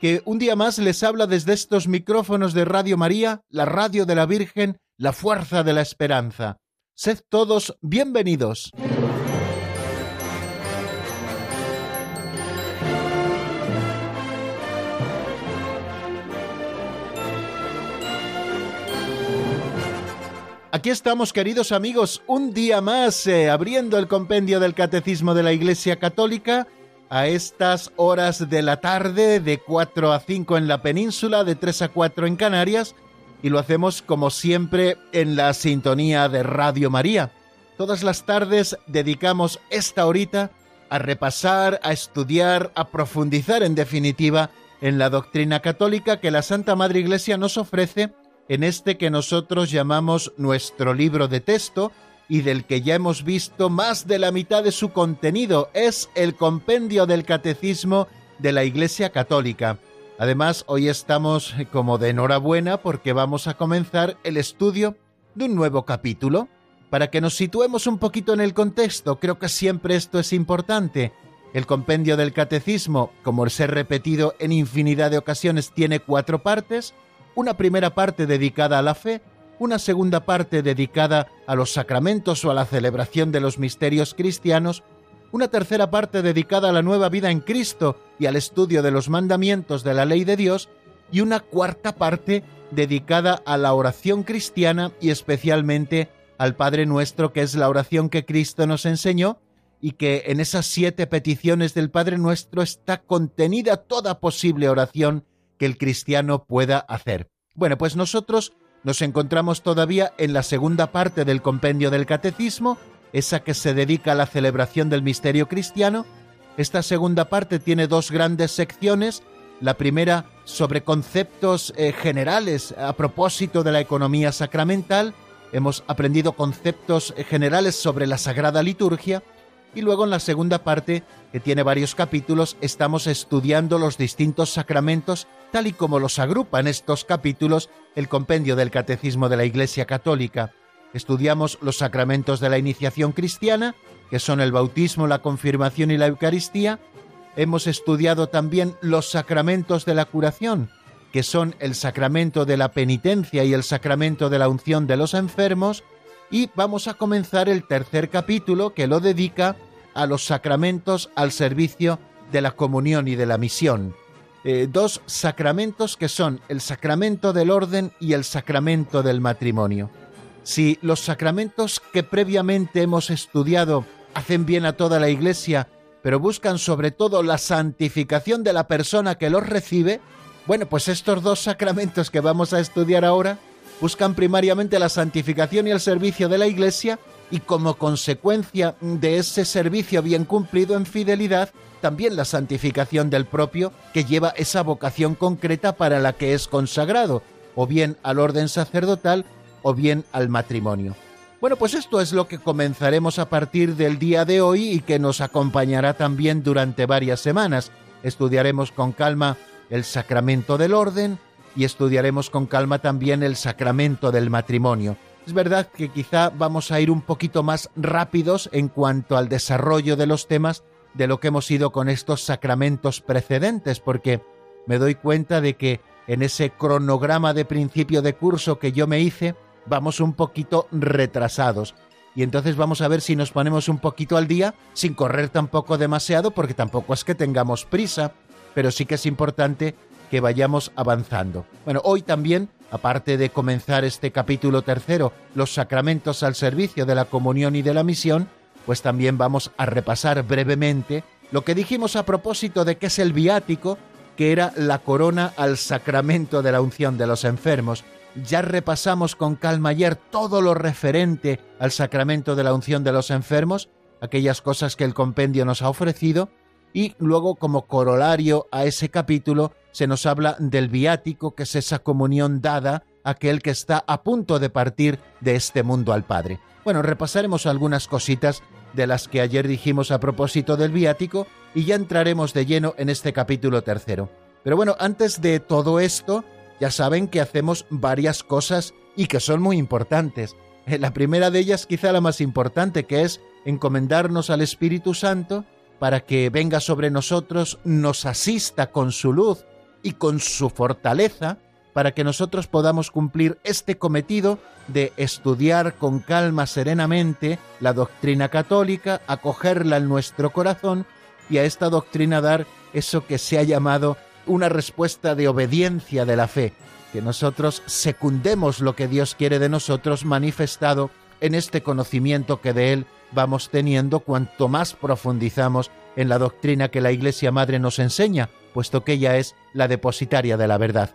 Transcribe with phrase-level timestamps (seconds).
[0.00, 4.14] que un día más les habla desde estos micrófonos de Radio María, la radio de
[4.14, 6.56] la Virgen, la fuerza de la esperanza.
[6.94, 8.72] Sed todos bienvenidos.
[20.72, 25.52] Aquí estamos, queridos amigos, un día más eh, abriendo el compendio del Catecismo de la
[25.52, 26.68] Iglesia Católica
[27.10, 31.82] a estas horas de la tarde, de 4 a 5 en la península, de 3
[31.82, 32.94] a 4 en Canarias,
[33.42, 37.32] y lo hacemos como siempre en la sintonía de Radio María.
[37.76, 40.52] Todas las tardes dedicamos esta horita
[40.88, 44.50] a repasar, a estudiar, a profundizar en definitiva
[44.80, 48.12] en la doctrina católica que la Santa Madre Iglesia nos ofrece
[48.48, 51.92] en este que nosotros llamamos nuestro libro de texto
[52.30, 56.34] y del que ya hemos visto más de la mitad de su contenido, es el
[56.36, 59.78] compendio del catecismo de la Iglesia Católica.
[60.18, 64.96] Además, hoy estamos como de enhorabuena porque vamos a comenzar el estudio
[65.34, 66.48] de un nuevo capítulo.
[66.88, 71.12] Para que nos situemos un poquito en el contexto, creo que siempre esto es importante.
[71.52, 76.94] El compendio del catecismo, como se ha repetido en infinidad de ocasiones, tiene cuatro partes
[77.34, 79.20] una primera parte dedicada a la fe,
[79.60, 84.82] una segunda parte dedicada a los sacramentos o a la celebración de los misterios cristianos,
[85.32, 89.10] una tercera parte dedicada a la nueva vida en Cristo y al estudio de los
[89.10, 90.70] mandamientos de la ley de Dios,
[91.12, 97.42] y una cuarta parte dedicada a la oración cristiana y especialmente al Padre Nuestro, que
[97.42, 99.40] es la oración que Cristo nos enseñó,
[99.82, 105.26] y que en esas siete peticiones del Padre Nuestro está contenida toda posible oración
[105.58, 107.28] que el cristiano pueda hacer.
[107.54, 112.78] Bueno, pues nosotros nos encontramos todavía en la segunda parte del compendio del catecismo,
[113.12, 116.06] esa que se dedica a la celebración del misterio cristiano.
[116.56, 119.22] Esta segunda parte tiene dos grandes secciones.
[119.60, 125.14] La primera sobre conceptos eh, generales a propósito de la economía sacramental.
[125.52, 129.22] Hemos aprendido conceptos eh, generales sobre la Sagrada Liturgia
[129.74, 135.28] y luego en la segunda parte, que tiene varios capítulos, estamos estudiando los distintos sacramentos
[135.50, 139.84] tal y como los agrupa en estos capítulos el compendio del Catecismo de la Iglesia
[139.84, 140.52] Católica.
[140.94, 143.74] Estudiamos los sacramentos de la iniciación cristiana,
[144.10, 146.80] que son el bautismo, la confirmación y la Eucaristía.
[147.36, 150.70] Hemos estudiado también los sacramentos de la curación,
[151.12, 155.14] que son el sacramento de la penitencia y el sacramento de la unción de los
[155.14, 155.84] enfermos,
[156.30, 159.56] y vamos a comenzar el tercer capítulo que lo dedica
[159.94, 161.98] a los sacramentos al servicio
[162.30, 163.94] de la comunión y de la misión.
[164.42, 169.90] Eh, dos sacramentos que son el sacramento del orden y el sacramento del matrimonio.
[170.42, 173.84] Si los sacramentos que previamente hemos estudiado
[174.14, 175.68] hacen bien a toda la Iglesia,
[176.02, 180.00] pero buscan sobre todo la santificación de la persona que los recibe,
[180.46, 183.38] bueno, pues estos dos sacramentos que vamos a estudiar ahora
[183.80, 186.98] buscan primariamente la santificación y el servicio de la Iglesia
[187.30, 191.50] y como consecuencia de ese servicio bien cumplido en fidelidad,
[191.80, 197.22] también la santificación del propio que lleva esa vocación concreta para la que es consagrado,
[197.54, 199.24] o bien al orden sacerdotal
[199.62, 200.94] o bien al matrimonio.
[201.40, 204.98] Bueno, pues esto es lo que comenzaremos a partir del día de hoy y que
[204.98, 207.72] nos acompañará también durante varias semanas.
[208.02, 209.36] Estudiaremos con calma
[209.70, 211.18] el sacramento del orden,
[211.56, 214.96] y estudiaremos con calma también el sacramento del matrimonio.
[215.26, 219.96] Es verdad que quizá vamos a ir un poquito más rápidos en cuanto al desarrollo
[219.96, 220.62] de los temas
[220.94, 224.20] de lo que hemos ido con estos sacramentos precedentes, porque
[224.66, 229.00] me doy cuenta de que en ese cronograma de principio de curso que yo me
[229.00, 229.34] hice,
[229.66, 231.74] vamos un poquito retrasados.
[232.14, 235.78] Y entonces vamos a ver si nos ponemos un poquito al día, sin correr tampoco
[235.78, 238.12] demasiado, porque tampoco es que tengamos prisa,
[238.54, 239.76] pero sí que es importante
[240.10, 241.46] que vayamos avanzando.
[241.64, 247.04] Bueno, hoy también, aparte de comenzar este capítulo tercero, los sacramentos al servicio de la
[247.04, 248.28] comunión y de la misión,
[248.66, 253.12] pues también vamos a repasar brevemente lo que dijimos a propósito de qué es el
[253.12, 253.78] viático,
[254.16, 257.84] que era la corona al sacramento de la unción de los enfermos.
[258.24, 263.10] Ya repasamos con calma ayer todo lo referente al sacramento de la unción de los
[263.10, 263.70] enfermos,
[264.00, 266.28] aquellas cosas que el compendio nos ha ofrecido,
[266.72, 271.78] y luego como corolario a ese capítulo se nos habla del viático, que es esa
[271.78, 276.40] comunión dada aquel que está a punto de partir de este mundo al Padre.
[276.64, 278.42] Bueno, repasaremos algunas cositas
[278.74, 282.90] de las que ayer dijimos a propósito del viático y ya entraremos de lleno en
[282.90, 284.10] este capítulo tercero.
[284.44, 286.24] Pero bueno, antes de todo esto,
[286.60, 290.36] ya saben que hacemos varias cosas y que son muy importantes.
[290.66, 295.44] Eh, la primera de ellas, quizá la más importante, que es encomendarnos al Espíritu Santo
[295.78, 299.46] para que venga sobre nosotros, nos asista con su luz
[299.82, 301.38] y con su fortaleza,
[301.72, 304.38] para que nosotros podamos cumplir este cometido
[304.68, 310.86] de estudiar con calma serenamente la doctrina católica, acogerla en nuestro corazón
[311.28, 313.96] y a esta doctrina dar eso que se ha llamado
[314.26, 316.52] una respuesta de obediencia de la fe,
[316.92, 320.90] que nosotros secundemos lo que Dios quiere de nosotros manifestado
[321.20, 326.80] en este conocimiento que de Él vamos teniendo cuanto más profundizamos en la doctrina que
[326.80, 330.94] la Iglesia Madre nos enseña, puesto que ella es la depositaria de la verdad.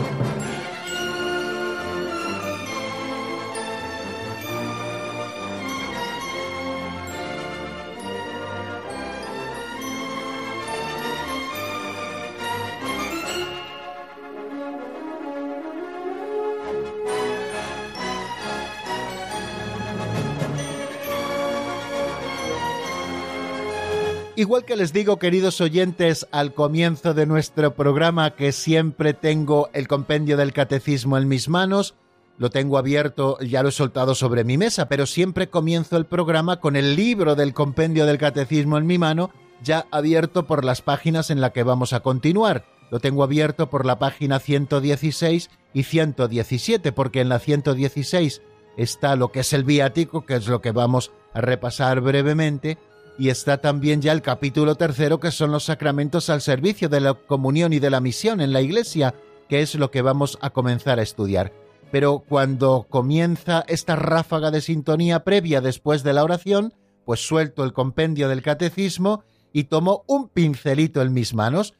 [24.37, 29.89] Igual que les digo, queridos oyentes, al comienzo de nuestro programa que siempre tengo el
[29.89, 31.95] compendio del catecismo en mis manos,
[32.37, 36.61] lo tengo abierto, ya lo he soltado sobre mi mesa, pero siempre comienzo el programa
[36.61, 39.31] con el libro del compendio del catecismo en mi mano,
[39.61, 42.65] ya abierto por las páginas en la que vamos a continuar.
[42.89, 48.41] Lo tengo abierto por la página 116 y 117, porque en la 116
[48.77, 52.77] está lo que es el viático, que es lo que vamos a repasar brevemente,
[53.17, 57.13] y está también ya el capítulo tercero que son los sacramentos al servicio de la
[57.13, 59.13] comunión y de la misión en la iglesia,
[59.47, 61.53] que es lo que vamos a comenzar a estudiar.
[61.91, 66.73] Pero cuando comienza esta ráfaga de sintonía previa después de la oración,
[67.05, 71.73] pues suelto el compendio del catecismo y tomo un pincelito en mis manos.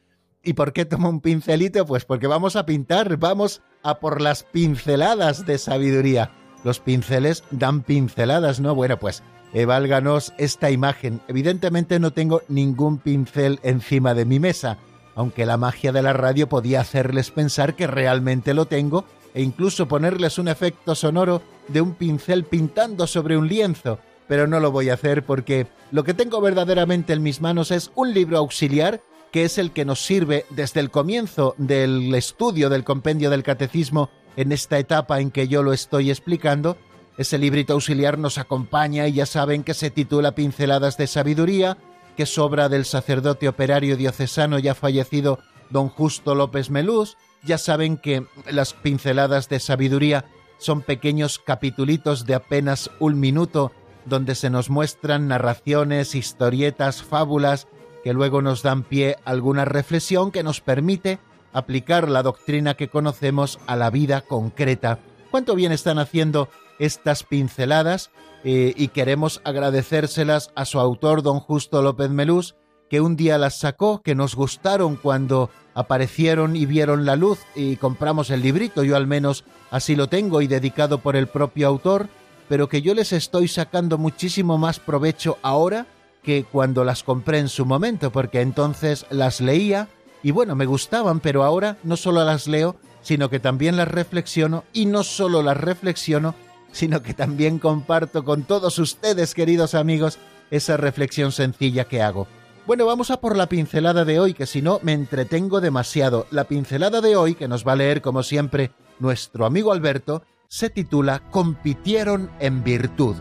[0.44, 1.86] ¿Y por qué tomo un pincelito?
[1.86, 6.32] Pues porque vamos a pintar, vamos a por las pinceladas de sabiduría.
[6.64, 8.74] Los pinceles dan pinceladas, ¿no?
[8.74, 9.22] Bueno, pues
[9.66, 11.20] válganos esta imagen.
[11.28, 14.78] Evidentemente no tengo ningún pincel encima de mi mesa,
[15.14, 19.04] aunque la magia de la radio podía hacerles pensar que realmente lo tengo
[19.34, 24.60] e incluso ponerles un efecto sonoro de un pincel pintando sobre un lienzo, pero no
[24.60, 28.38] lo voy a hacer porque lo que tengo verdaderamente en mis manos es un libro
[28.38, 33.42] auxiliar que es el que nos sirve desde el comienzo del estudio del compendio del
[33.42, 36.76] catecismo en esta etapa en que yo lo estoy explicando
[37.18, 41.76] ese librito auxiliar nos acompaña y ya saben que se titula Pinceladas de Sabiduría,
[42.16, 45.38] que es obra del sacerdote operario diocesano ya fallecido
[45.70, 47.16] don Justo López Melús.
[47.42, 50.26] Ya saben que las pinceladas de sabiduría
[50.58, 53.72] son pequeños capitulitos de apenas un minuto
[54.04, 57.66] donde se nos muestran narraciones, historietas, fábulas
[58.04, 61.18] que luego nos dan pie a alguna reflexión que nos permite
[61.52, 64.98] aplicar la doctrina que conocemos a la vida concreta.
[65.30, 66.48] ¿Cuánto bien están haciendo
[66.78, 68.10] estas pinceladas
[68.44, 72.56] eh, y queremos agradecérselas a su autor, don Justo López Melús,
[72.90, 77.76] que un día las sacó, que nos gustaron cuando aparecieron y vieron la luz y
[77.76, 82.08] compramos el librito, yo al menos así lo tengo y dedicado por el propio autor,
[82.48, 85.86] pero que yo les estoy sacando muchísimo más provecho ahora
[86.22, 89.88] que cuando las compré en su momento, porque entonces las leía
[90.22, 94.64] y bueno, me gustaban, pero ahora no solo las leo, sino que también las reflexiono
[94.72, 96.34] y no solo las reflexiono,
[96.72, 100.18] sino que también comparto con todos ustedes, queridos amigos,
[100.50, 102.26] esa reflexión sencilla que hago.
[102.66, 106.26] Bueno, vamos a por la pincelada de hoy, que si no me entretengo demasiado.
[106.30, 110.70] La pincelada de hoy, que nos va a leer como siempre nuestro amigo Alberto, se
[110.70, 113.16] titula Compitieron en virtud.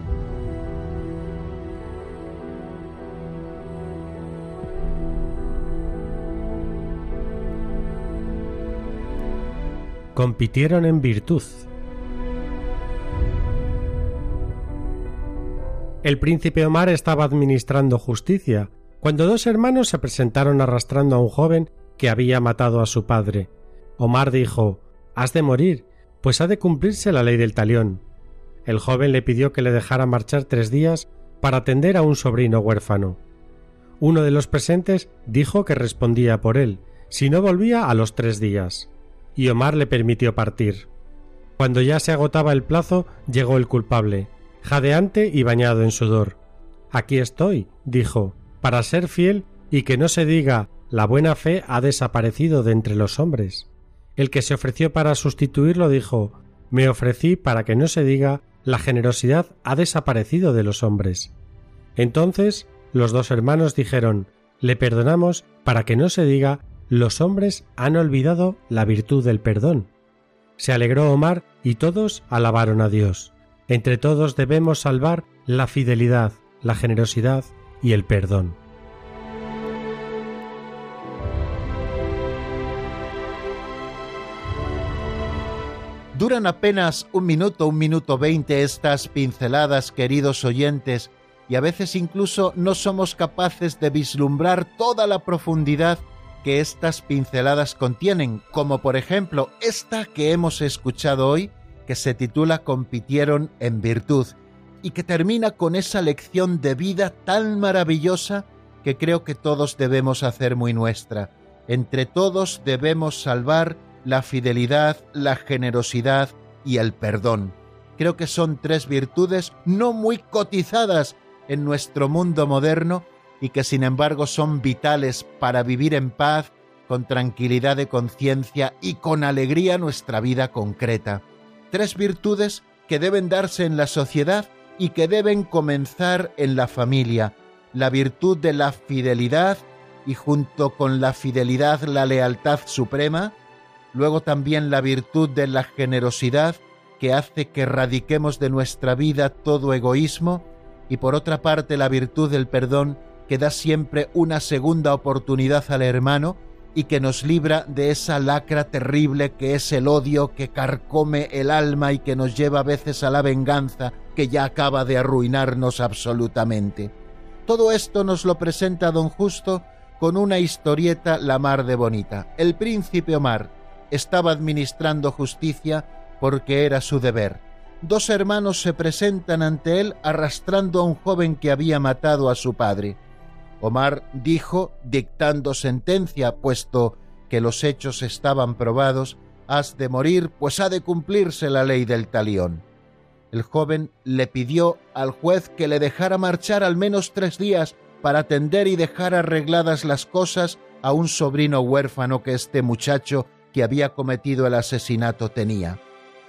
[10.14, 11.42] Compitieron en virtud.
[16.04, 21.70] El príncipe Omar estaba administrando justicia, cuando dos hermanos se presentaron arrastrando a un joven
[21.98, 23.50] que había matado a su padre.
[23.98, 24.80] Omar dijo
[25.14, 25.86] Has de morir,
[26.22, 28.02] pues ha de cumplirse la ley del talión.
[28.66, 31.08] El joven le pidió que le dejara marchar tres días
[31.40, 33.18] para atender a un sobrino huérfano.
[34.00, 36.80] Uno de los presentes dijo que respondía por él,
[37.10, 38.90] si no volvía a los tres días,
[39.36, 40.88] y Omar le permitió partir.
[41.58, 44.28] Cuando ya se agotaba el plazo, llegó el culpable,
[44.62, 46.38] jadeante y bañado en sudor.
[46.92, 51.80] Aquí estoy, dijo, para ser fiel y que no se diga la buena fe ha
[51.82, 53.70] desaparecido de entre los hombres.
[54.16, 56.34] El que se ofreció para sustituirlo dijo
[56.70, 61.34] Me ofrecí para que no se diga la generosidad ha desaparecido de los hombres.
[61.96, 64.28] Entonces los dos hermanos dijeron
[64.60, 69.88] Le perdonamos para que no se diga los hombres han olvidado la virtud del perdón.
[70.58, 73.31] Se alegró Omar y todos alabaron a Dios.
[73.72, 77.46] Entre todos debemos salvar la fidelidad, la generosidad
[77.82, 78.54] y el perdón.
[86.20, 91.10] Duran apenas un minuto, un minuto veinte estas pinceladas, queridos oyentes,
[91.48, 95.98] y a veces incluso no somos capaces de vislumbrar toda la profundidad
[96.44, 101.52] que estas pinceladas contienen, como por ejemplo esta que hemos escuchado hoy,
[101.92, 104.26] que se titula Compitieron en virtud,
[104.82, 108.46] y que termina con esa lección de vida tan maravillosa
[108.86, 111.32] que creo que todos debemos hacer muy nuestra.
[111.68, 116.30] Entre todos debemos salvar la fidelidad, la generosidad
[116.64, 117.52] y el perdón.
[117.98, 121.18] Creo que son tres virtudes no muy cotizadas
[121.50, 123.04] en nuestro mundo moderno
[123.42, 126.54] y que sin embargo son vitales para vivir en paz,
[126.88, 131.22] con tranquilidad de conciencia y con alegría nuestra vida concreta.
[131.72, 134.46] Tres virtudes que deben darse en la sociedad
[134.78, 137.34] y que deben comenzar en la familia.
[137.74, 139.58] La virtud de la fidelidad
[140.06, 143.34] y junto con la fidelidad la lealtad suprema,
[143.94, 146.58] luego también la virtud de la generosidad
[147.00, 150.44] que hace que erradiquemos de nuestra vida todo egoísmo
[150.90, 152.98] y por otra parte la virtud del perdón
[153.30, 156.36] que da siempre una segunda oportunidad al hermano
[156.74, 161.52] y que nos libra de esa lacra terrible que es el odio que carcome el
[161.52, 165.80] alma y que nos lleva a veces a la venganza que ya acaba de arruinarnos
[165.80, 166.92] absolutamente.
[167.46, 169.64] Todo esto nos lo presenta don Justo
[170.00, 172.34] con una historieta la mar de bonita.
[172.38, 173.52] El príncipe Omar,
[173.92, 175.86] estaba administrando justicia
[176.20, 177.40] porque era su deber.
[177.82, 182.54] Dos hermanos se presentan ante él arrastrando a un joven que había matado a su
[182.54, 182.96] padre.
[183.62, 186.98] Omar dijo, dictando sentencia, puesto
[187.30, 192.08] que los hechos estaban probados, has de morir, pues ha de cumplirse la ley del
[192.08, 192.64] talión.
[193.32, 198.20] El joven le pidió al juez que le dejara marchar al menos tres días para
[198.20, 203.90] atender y dejar arregladas las cosas a un sobrino huérfano que este muchacho que había
[203.90, 205.80] cometido el asesinato tenía.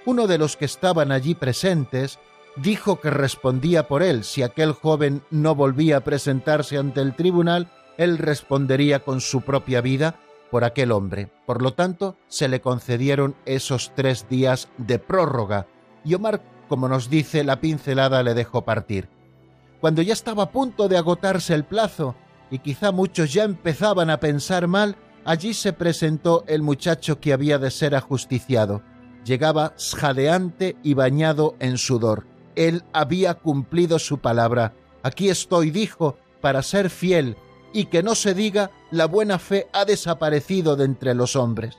[0.05, 2.19] Uno de los que estaban allí presentes
[2.55, 4.23] dijo que respondía por él.
[4.23, 9.81] Si aquel joven no volvía a presentarse ante el tribunal, él respondería con su propia
[9.81, 10.15] vida
[10.51, 11.31] por aquel hombre.
[11.45, 15.67] Por lo tanto, se le concedieron esos tres días de prórroga,
[16.05, 19.09] y Omar, como nos dice la pincelada, le dejó partir.
[19.81, 22.15] Cuando ya estaba a punto de agotarse el plazo,
[22.51, 24.95] y quizá muchos ya empezaban a pensar mal,
[25.25, 28.81] Allí se presentó el muchacho que había de ser ajusticiado.
[29.23, 32.25] Llegaba jadeante y bañado en sudor.
[32.55, 34.73] Él había cumplido su palabra.
[35.01, 37.37] Aquí estoy, dijo, para ser fiel,
[37.73, 41.77] y que no se diga la buena fe ha desaparecido de entre los hombres.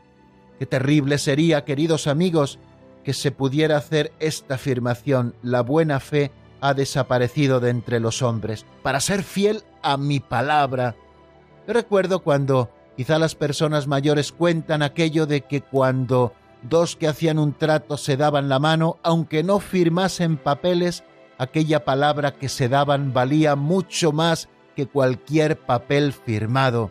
[0.59, 2.59] Qué terrible sería, queridos amigos,
[3.05, 8.65] que se pudiera hacer esta afirmación, la buena fe ha desaparecido de entre los hombres,
[8.83, 10.97] para ser fiel a mi palabra.
[11.67, 16.33] recuerdo cuando Quizá las personas mayores cuentan aquello de que cuando
[16.69, 21.05] dos que hacían un trato se daban la mano, aunque no firmasen papeles,
[21.39, 26.91] aquella palabra que se daban valía mucho más que cualquier papel firmado.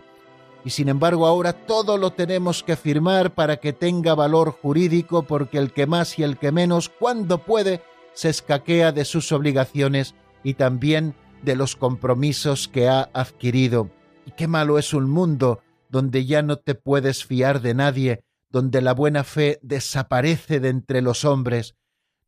[0.66, 5.58] Y sin embargo ahora todo lo tenemos que firmar para que tenga valor jurídico porque
[5.58, 7.82] el que más y el que menos, cuando puede,
[8.14, 13.90] se escaquea de sus obligaciones y también de los compromisos que ha adquirido.
[14.26, 18.24] Y qué malo es un mundo donde ya no te puedes fiar de nadie,
[18.54, 21.76] donde la buena fe desaparece de entre los hombres.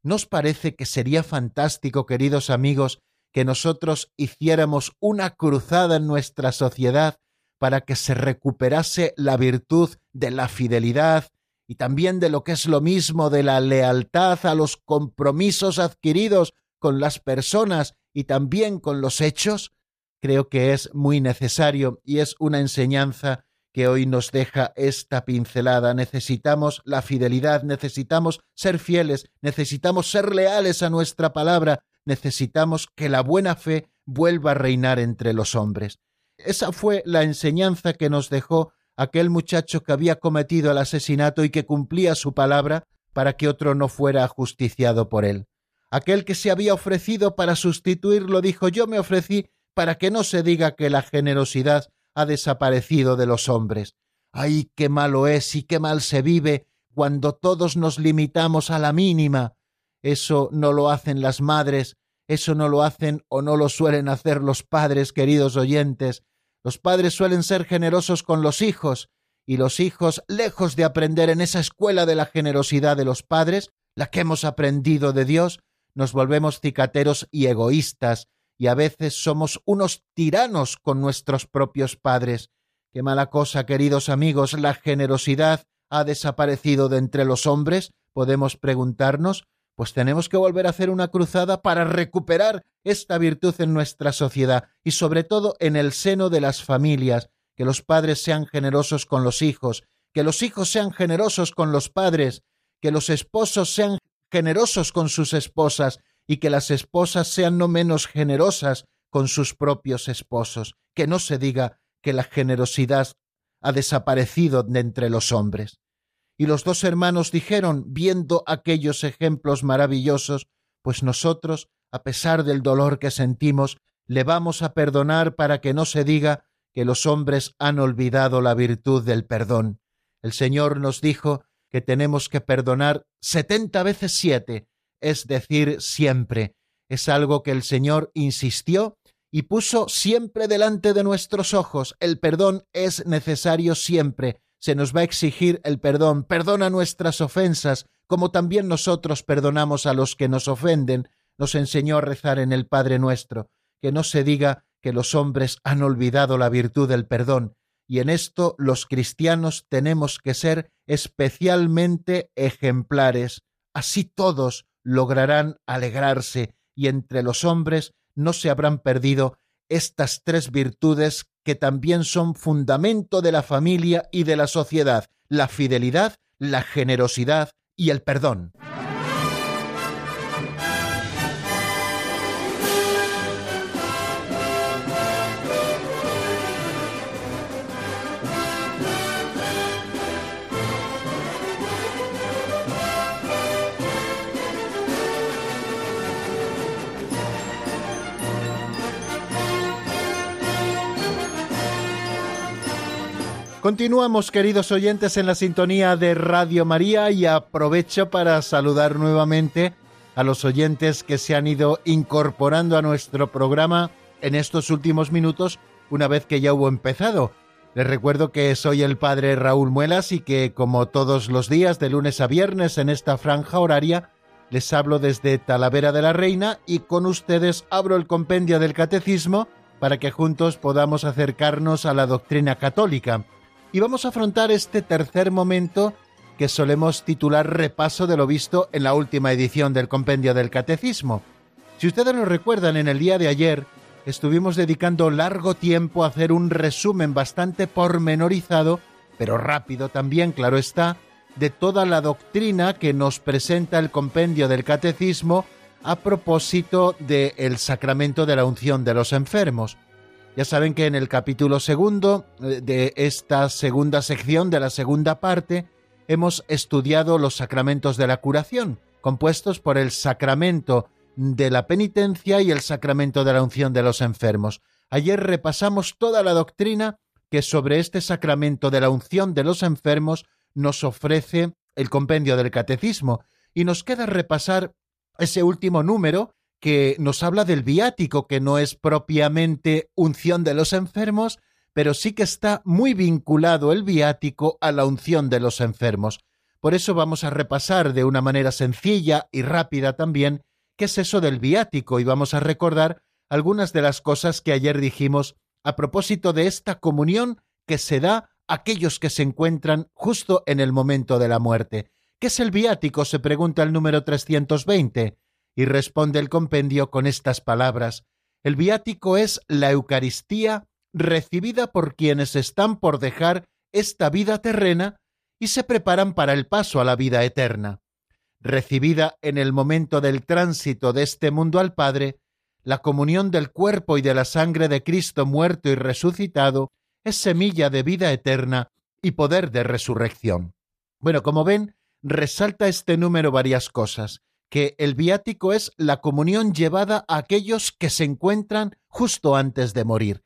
[0.01, 2.99] ¿No os parece que sería fantástico, queridos amigos,
[3.31, 7.19] que nosotros hiciéramos una cruzada en nuestra sociedad
[7.59, 11.29] para que se recuperase la virtud de la fidelidad
[11.67, 16.55] y también de lo que es lo mismo de la lealtad a los compromisos adquiridos
[16.79, 19.73] con las personas y también con los hechos?
[20.21, 23.44] Creo que es muy necesario y es una enseñanza
[23.75, 25.93] que hoy nos deja esta pincelada.
[25.93, 33.19] Necesitamos la fidelidad, necesitamos ser fieles, necesitamos ser leales a nuestra palabra, necesitamos que la
[33.19, 35.99] buena fe vuelva a reinar entre los hombres.
[36.37, 41.49] Esa fue la enseñanza que nos dejó aquel muchacho que había cometido el asesinato y
[41.49, 45.47] que cumplía su palabra para que otro no fuera ajusticiado por él.
[45.91, 50.43] Aquel que se había ofrecido para sustituirlo dijo yo me ofrecí para que no se
[50.43, 53.95] diga que la generosidad ha desaparecido de los hombres.
[54.31, 58.93] ¡Ay, qué malo es y qué mal se vive cuando todos nos limitamos a la
[58.93, 59.55] mínima!
[60.01, 64.41] Eso no lo hacen las madres, eso no lo hacen o no lo suelen hacer
[64.41, 66.23] los padres, queridos oyentes.
[66.63, 69.09] Los padres suelen ser generosos con los hijos,
[69.45, 73.69] y los hijos, lejos de aprender en esa escuela de la generosidad de los padres,
[73.95, 75.59] la que hemos aprendido de Dios,
[75.93, 82.51] nos volvemos cicateros y egoístas, y a veces somos unos tiranos con nuestros propios padres.
[82.93, 89.45] Qué mala cosa, queridos amigos, la generosidad ha desaparecido de entre los hombres, podemos preguntarnos,
[89.75, 94.69] pues tenemos que volver a hacer una cruzada para recuperar esta virtud en nuestra sociedad
[94.83, 99.23] y sobre todo en el seno de las familias, que los padres sean generosos con
[99.23, 99.83] los hijos,
[100.13, 102.43] que los hijos sean generosos con los padres,
[102.81, 103.97] que los esposos sean
[104.31, 110.07] generosos con sus esposas y que las esposas sean no menos generosas con sus propios
[110.07, 113.13] esposos, que no se diga que la generosidad
[113.61, 115.79] ha desaparecido de entre los hombres.
[116.37, 120.47] Y los dos hermanos dijeron, viendo aquellos ejemplos maravillosos,
[120.81, 125.85] pues nosotros, a pesar del dolor que sentimos, le vamos a perdonar para que no
[125.85, 129.79] se diga que los hombres han olvidado la virtud del perdón.
[130.21, 134.67] El Señor nos dijo que tenemos que perdonar setenta veces siete,
[135.05, 136.55] es decir, siempre.
[136.89, 138.97] Es algo que el Señor insistió
[139.31, 141.95] y puso siempre delante de nuestros ojos.
[141.99, 144.41] El perdón es necesario siempre.
[144.59, 146.23] Se nos va a exigir el perdón.
[146.23, 151.07] Perdona nuestras ofensas, como también nosotros perdonamos a los que nos ofenden.
[151.37, 153.51] Nos enseñó a rezar en el Padre nuestro.
[153.83, 157.55] Que no se diga que los hombres han olvidado la virtud del perdón,
[157.87, 163.43] y en esto los cristianos tenemos que ser especialmente ejemplares.
[163.73, 171.25] Así todos lograrán alegrarse y entre los hombres no se habrán perdido estas tres virtudes
[171.43, 177.49] que también son fundamento de la familia y de la sociedad, la fidelidad, la generosidad
[177.75, 178.53] y el perdón.
[203.65, 209.73] Continuamos, queridos oyentes, en la sintonía de Radio María y aprovecho para saludar nuevamente
[210.13, 213.89] a los oyentes que se han ido incorporando a nuestro programa
[214.21, 215.57] en estos últimos minutos,
[215.89, 217.31] una vez que ya hubo empezado.
[217.73, 221.89] Les recuerdo que soy el padre Raúl Muelas y que, como todos los días, de
[221.89, 224.11] lunes a viernes en esta franja horaria,
[224.51, 229.47] les hablo desde Talavera de la Reina y con ustedes abro el compendio del Catecismo
[229.79, 233.25] para que juntos podamos acercarnos a la doctrina católica
[233.71, 235.93] y vamos a afrontar este tercer momento
[236.37, 241.21] que solemos titular repaso de lo visto en la última edición del Compendio del Catecismo.
[241.77, 243.65] Si ustedes lo recuerdan, en el día de ayer
[244.05, 248.79] estuvimos dedicando largo tiempo a hacer un resumen bastante pormenorizado,
[249.17, 250.97] pero rápido también, claro está,
[251.35, 255.45] de toda la doctrina que nos presenta el Compendio del Catecismo
[255.83, 259.77] a propósito del sacramento de la unción de los enfermos.
[260.35, 265.21] Ya saben que en el capítulo segundo eh, de esta segunda sección de la segunda
[265.21, 265.69] parte
[266.09, 272.51] hemos estudiado los sacramentos de la curación, compuestos por el sacramento de la penitencia y
[272.51, 274.61] el sacramento de la unción de los enfermos.
[274.89, 276.99] Ayer repasamos toda la doctrina
[277.31, 282.51] que sobre este sacramento de la unción de los enfermos nos ofrece el compendio del
[282.51, 284.73] catecismo y nos queda repasar
[285.17, 290.73] ese último número que nos habla del viático, que no es propiamente unción de los
[290.73, 291.39] enfermos,
[291.73, 296.19] pero sí que está muy vinculado el viático a la unción de los enfermos.
[296.59, 300.41] Por eso vamos a repasar de una manera sencilla y rápida también
[300.77, 304.79] qué es eso del viático y vamos a recordar algunas de las cosas que ayer
[304.79, 310.43] dijimos a propósito de esta comunión que se da a aquellos que se encuentran justo
[310.45, 311.91] en el momento de la muerte.
[312.19, 313.03] ¿Qué es el viático?
[313.03, 315.17] se pregunta el número 320
[315.55, 318.03] y responde el compendio con estas palabras
[318.43, 324.97] El viático es la Eucaristía recibida por quienes están por dejar esta vida terrena
[325.39, 327.81] y se preparan para el paso a la vida eterna.
[328.39, 332.19] Recibida en el momento del tránsito de este mundo al Padre,
[332.63, 336.71] la comunión del cuerpo y de la sangre de Cristo muerto y resucitado
[337.03, 340.53] es semilla de vida eterna y poder de resurrección.
[340.99, 347.05] Bueno, como ven, resalta este número varias cosas, que el viático es la comunión llevada
[347.07, 350.23] a aquellos que se encuentran justo antes de morir.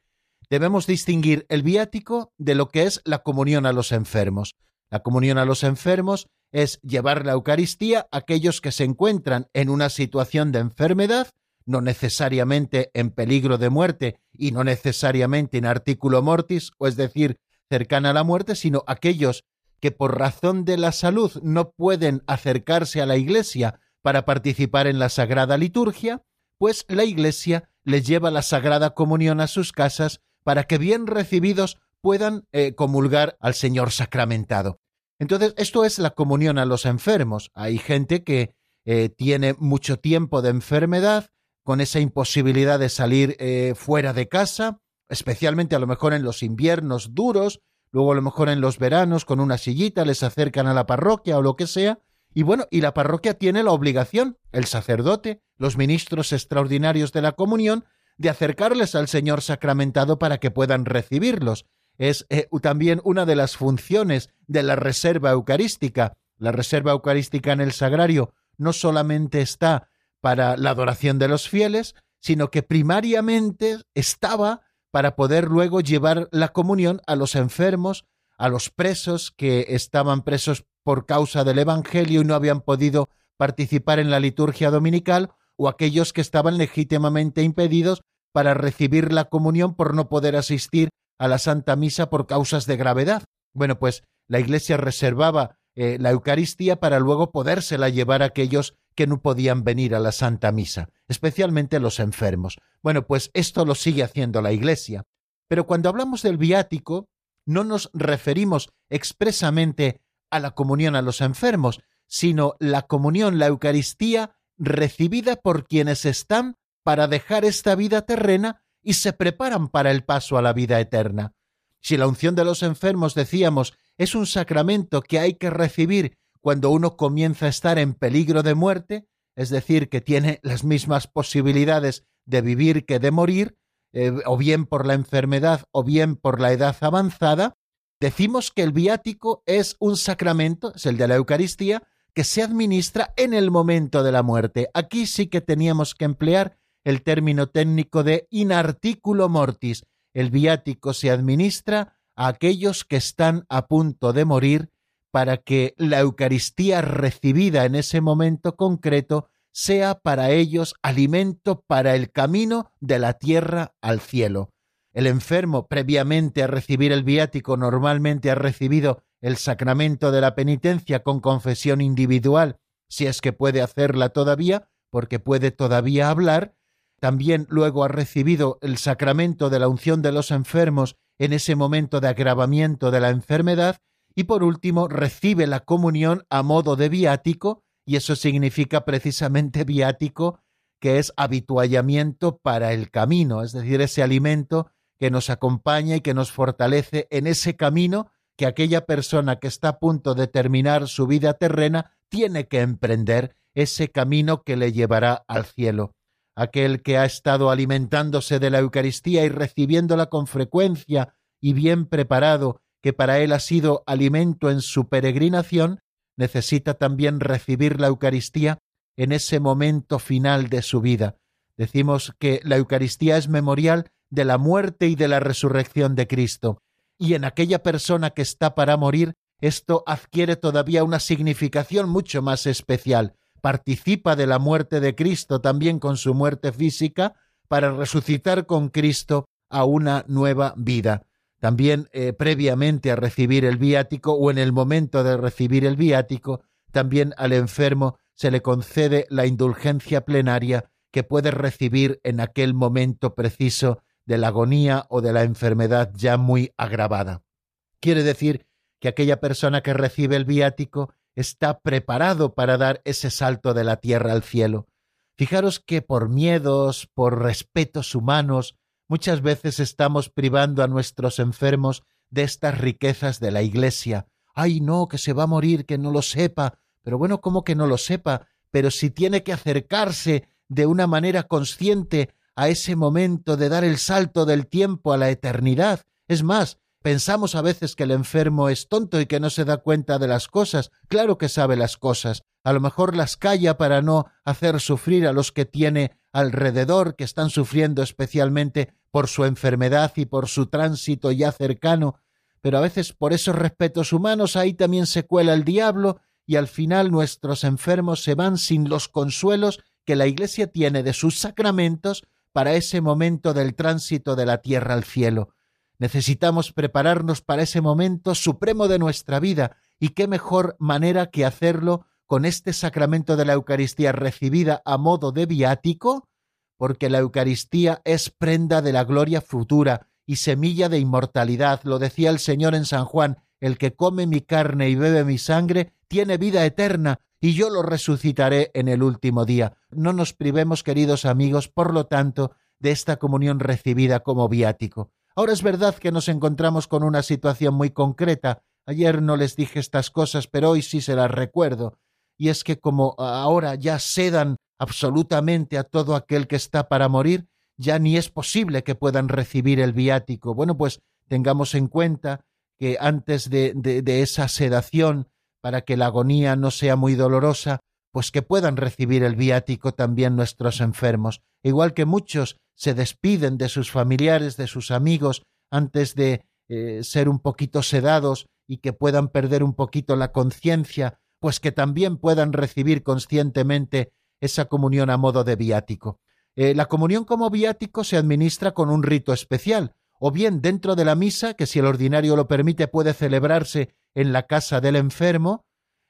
[0.49, 4.55] Debemos distinguir el viático de lo que es la comunión a los enfermos.
[4.89, 9.69] La comunión a los enfermos es llevar la Eucaristía a aquellos que se encuentran en
[9.69, 11.27] una situación de enfermedad,
[11.65, 17.39] no necesariamente en peligro de muerte y no necesariamente en artículo mortis, o es decir,
[17.69, 19.45] cercana a la muerte, sino aquellos
[19.79, 24.99] que por razón de la salud no pueden acercarse a la Iglesia para participar en
[24.99, 26.23] la Sagrada Liturgia,
[26.57, 31.77] pues la Iglesia les lleva la Sagrada Comunión a sus casas para que bien recibidos
[32.01, 34.79] puedan eh, comulgar al Señor sacramentado.
[35.19, 37.51] Entonces, esto es la comunión a los enfermos.
[37.53, 41.29] Hay gente que eh, tiene mucho tiempo de enfermedad,
[41.63, 46.41] con esa imposibilidad de salir eh, fuera de casa, especialmente a lo mejor en los
[46.41, 47.59] inviernos duros,
[47.91, 51.38] luego a lo mejor en los veranos con una sillita les acercan a la parroquia
[51.38, 51.99] o lo que sea,
[52.34, 57.32] y bueno, y la parroquia tiene la obligación, el sacerdote, los ministros extraordinarios de la
[57.32, 57.86] comunión,
[58.18, 61.65] de acercarles al Señor sacramentado para que puedan recibirlos.
[61.98, 66.18] Es eh, también una de las funciones de la reserva eucarística.
[66.38, 69.89] La reserva eucarística en el sagrario no solamente está
[70.22, 74.62] para la adoración de los fieles, sino que primariamente estaba
[74.92, 78.06] para poder luego llevar la comunión a los enfermos,
[78.38, 83.99] a los presos que estaban presos por causa del Evangelio y no habían podido participar
[83.99, 89.93] en la liturgia dominical, o aquellos que estaban legítimamente impedidos para recibir la comunión por
[89.93, 93.25] no poder asistir a la Santa Misa por causas de gravedad.
[93.54, 99.06] Bueno, pues la Iglesia reservaba eh, la Eucaristía para luego podérsela llevar a aquellos que
[99.06, 102.58] no podían venir a la Santa Misa, especialmente los enfermos.
[102.82, 105.04] Bueno, pues esto lo sigue haciendo la Iglesia.
[105.47, 107.10] Pero cuando hablamos del viático,
[107.45, 114.36] no nos referimos expresamente a la comunión a los enfermos, sino la comunión, la Eucaristía
[114.58, 120.38] recibida por quienes están para dejar esta vida terrena y se preparan para el paso
[120.38, 121.34] a la vida eterna.
[121.82, 126.70] Si la unción de los enfermos, decíamos, es un sacramento que hay que recibir cuando
[126.70, 132.06] uno comienza a estar en peligro de muerte, es decir, que tiene las mismas posibilidades
[132.26, 133.58] de vivir que de morir,
[133.92, 137.58] eh, o bien por la enfermedad o bien por la edad avanzada,
[137.99, 141.83] decimos que el viático es un sacramento, es el de la Eucaristía,
[142.13, 144.69] que se administra en el momento de la muerte.
[144.73, 149.85] Aquí sí que teníamos que emplear el término técnico de in articulo mortis.
[150.13, 154.69] El viático se administra a aquellos que están a punto de morir
[155.12, 162.12] para que la Eucaristía recibida en ese momento concreto sea para ellos alimento para el
[162.12, 164.51] camino de la tierra al cielo.
[164.99, 171.03] El enfermo, previamente a recibir el viático, normalmente ha recibido el sacramento de la penitencia
[171.03, 172.57] con confesión individual,
[172.89, 176.53] si es que puede hacerla todavía, porque puede todavía hablar,
[176.99, 182.01] también luego ha recibido el sacramento de la unción de los enfermos en ese momento
[182.01, 183.77] de agravamiento de la enfermedad,
[184.15, 190.41] y por último recibe la comunión a modo de viático, y eso significa precisamente viático,
[190.81, 196.13] que es habituallamiento para el camino, es decir, ese alimento que nos acompaña y que
[196.13, 201.07] nos fortalece en ese camino que aquella persona que está a punto de terminar su
[201.07, 205.93] vida terrena tiene que emprender ese camino que le llevará al cielo.
[206.35, 212.62] Aquel que ha estado alimentándose de la Eucaristía y recibiéndola con frecuencia y bien preparado,
[212.81, 215.81] que para él ha sido alimento en su peregrinación,
[216.15, 218.59] necesita también recibir la Eucaristía
[218.97, 221.17] en ese momento final de su vida.
[221.57, 226.62] Decimos que la Eucaristía es memorial de la muerte y de la resurrección de Cristo,
[226.98, 232.45] y en aquella persona que está para morir, esto adquiere todavía una significación mucho más
[232.45, 233.15] especial.
[233.41, 237.15] Participa de la muerte de Cristo también con su muerte física
[237.48, 241.04] para resucitar con Cristo a una nueva vida.
[241.39, 246.41] También eh, previamente a recibir el viático o en el momento de recibir el viático,
[246.72, 253.15] también al enfermo se le concede la indulgencia plenaria que puede recibir en aquel momento
[253.15, 257.22] preciso de la agonía o de la enfermedad ya muy agravada.
[257.80, 258.48] Quiere decir
[258.80, 263.76] que aquella persona que recibe el viático está preparado para dar ese salto de la
[263.76, 264.65] tierra al cielo.
[265.15, 268.56] Fijaros que por miedos, por respetos humanos,
[268.88, 274.08] muchas veces estamos privando a nuestros enfermos de estas riquezas de la Iglesia.
[274.34, 276.58] Ay, no, que se va a morir, que no lo sepa.
[276.82, 278.26] Pero bueno, ¿cómo que no lo sepa?
[278.50, 283.78] Pero si tiene que acercarse de una manera consciente a ese momento de dar el
[283.78, 285.82] salto del tiempo a la eternidad.
[286.08, 289.58] Es más, pensamos a veces que el enfermo es tonto y que no se da
[289.58, 290.71] cuenta de las cosas.
[290.88, 292.23] Claro que sabe las cosas.
[292.45, 297.04] A lo mejor las calla para no hacer sufrir a los que tiene alrededor, que
[297.04, 301.99] están sufriendo especialmente por su enfermedad y por su tránsito ya cercano.
[302.39, 306.47] Pero a veces por esos respetos humanos ahí también se cuela el diablo y al
[306.47, 312.04] final nuestros enfermos se van sin los consuelos que la Iglesia tiene de sus sacramentos
[312.32, 315.30] para ese momento del tránsito de la tierra al cielo.
[315.78, 321.86] Necesitamos prepararnos para ese momento supremo de nuestra vida, y qué mejor manera que hacerlo
[322.06, 326.10] con este sacramento de la Eucaristía recibida a modo de viático,
[326.58, 331.62] porque la Eucaristía es prenda de la gloria futura y semilla de inmortalidad.
[331.63, 335.18] Lo decía el Señor en San Juan, el que come mi carne y bebe mi
[335.18, 339.58] sangre tiene vida eterna, y yo lo resucitaré en el último día.
[339.71, 344.91] No nos privemos, queridos amigos, por lo tanto, de esta comunión recibida como viático.
[345.15, 348.43] Ahora es verdad que nos encontramos con una situación muy concreta.
[348.65, 351.77] Ayer no les dije estas cosas, pero hoy sí se las recuerdo.
[352.17, 357.27] Y es que como ahora ya sedan absolutamente a todo aquel que está para morir,
[357.58, 360.34] ya ni es posible que puedan recibir el viático.
[360.34, 362.25] Bueno, pues tengamos en cuenta
[362.58, 365.08] que antes de, de, esa sedación
[365.41, 367.60] para que la agonía no sea muy dolorosa,
[367.91, 373.49] pues que puedan recibir el viático también nuestros enfermos, igual que muchos se despiden de
[373.49, 379.10] sus familiares, de sus amigos, antes de eh, ser un poquito sedados y que puedan
[379.10, 385.23] perder un poquito la conciencia, pues que también puedan recibir conscientemente esa comunión a modo
[385.23, 385.99] de viático.
[386.36, 390.86] Eh, la comunión como viático se administra con un rito especial, o bien dentro de
[390.86, 395.45] la misa, que si el ordinario lo permite puede celebrarse en la casa del enfermo,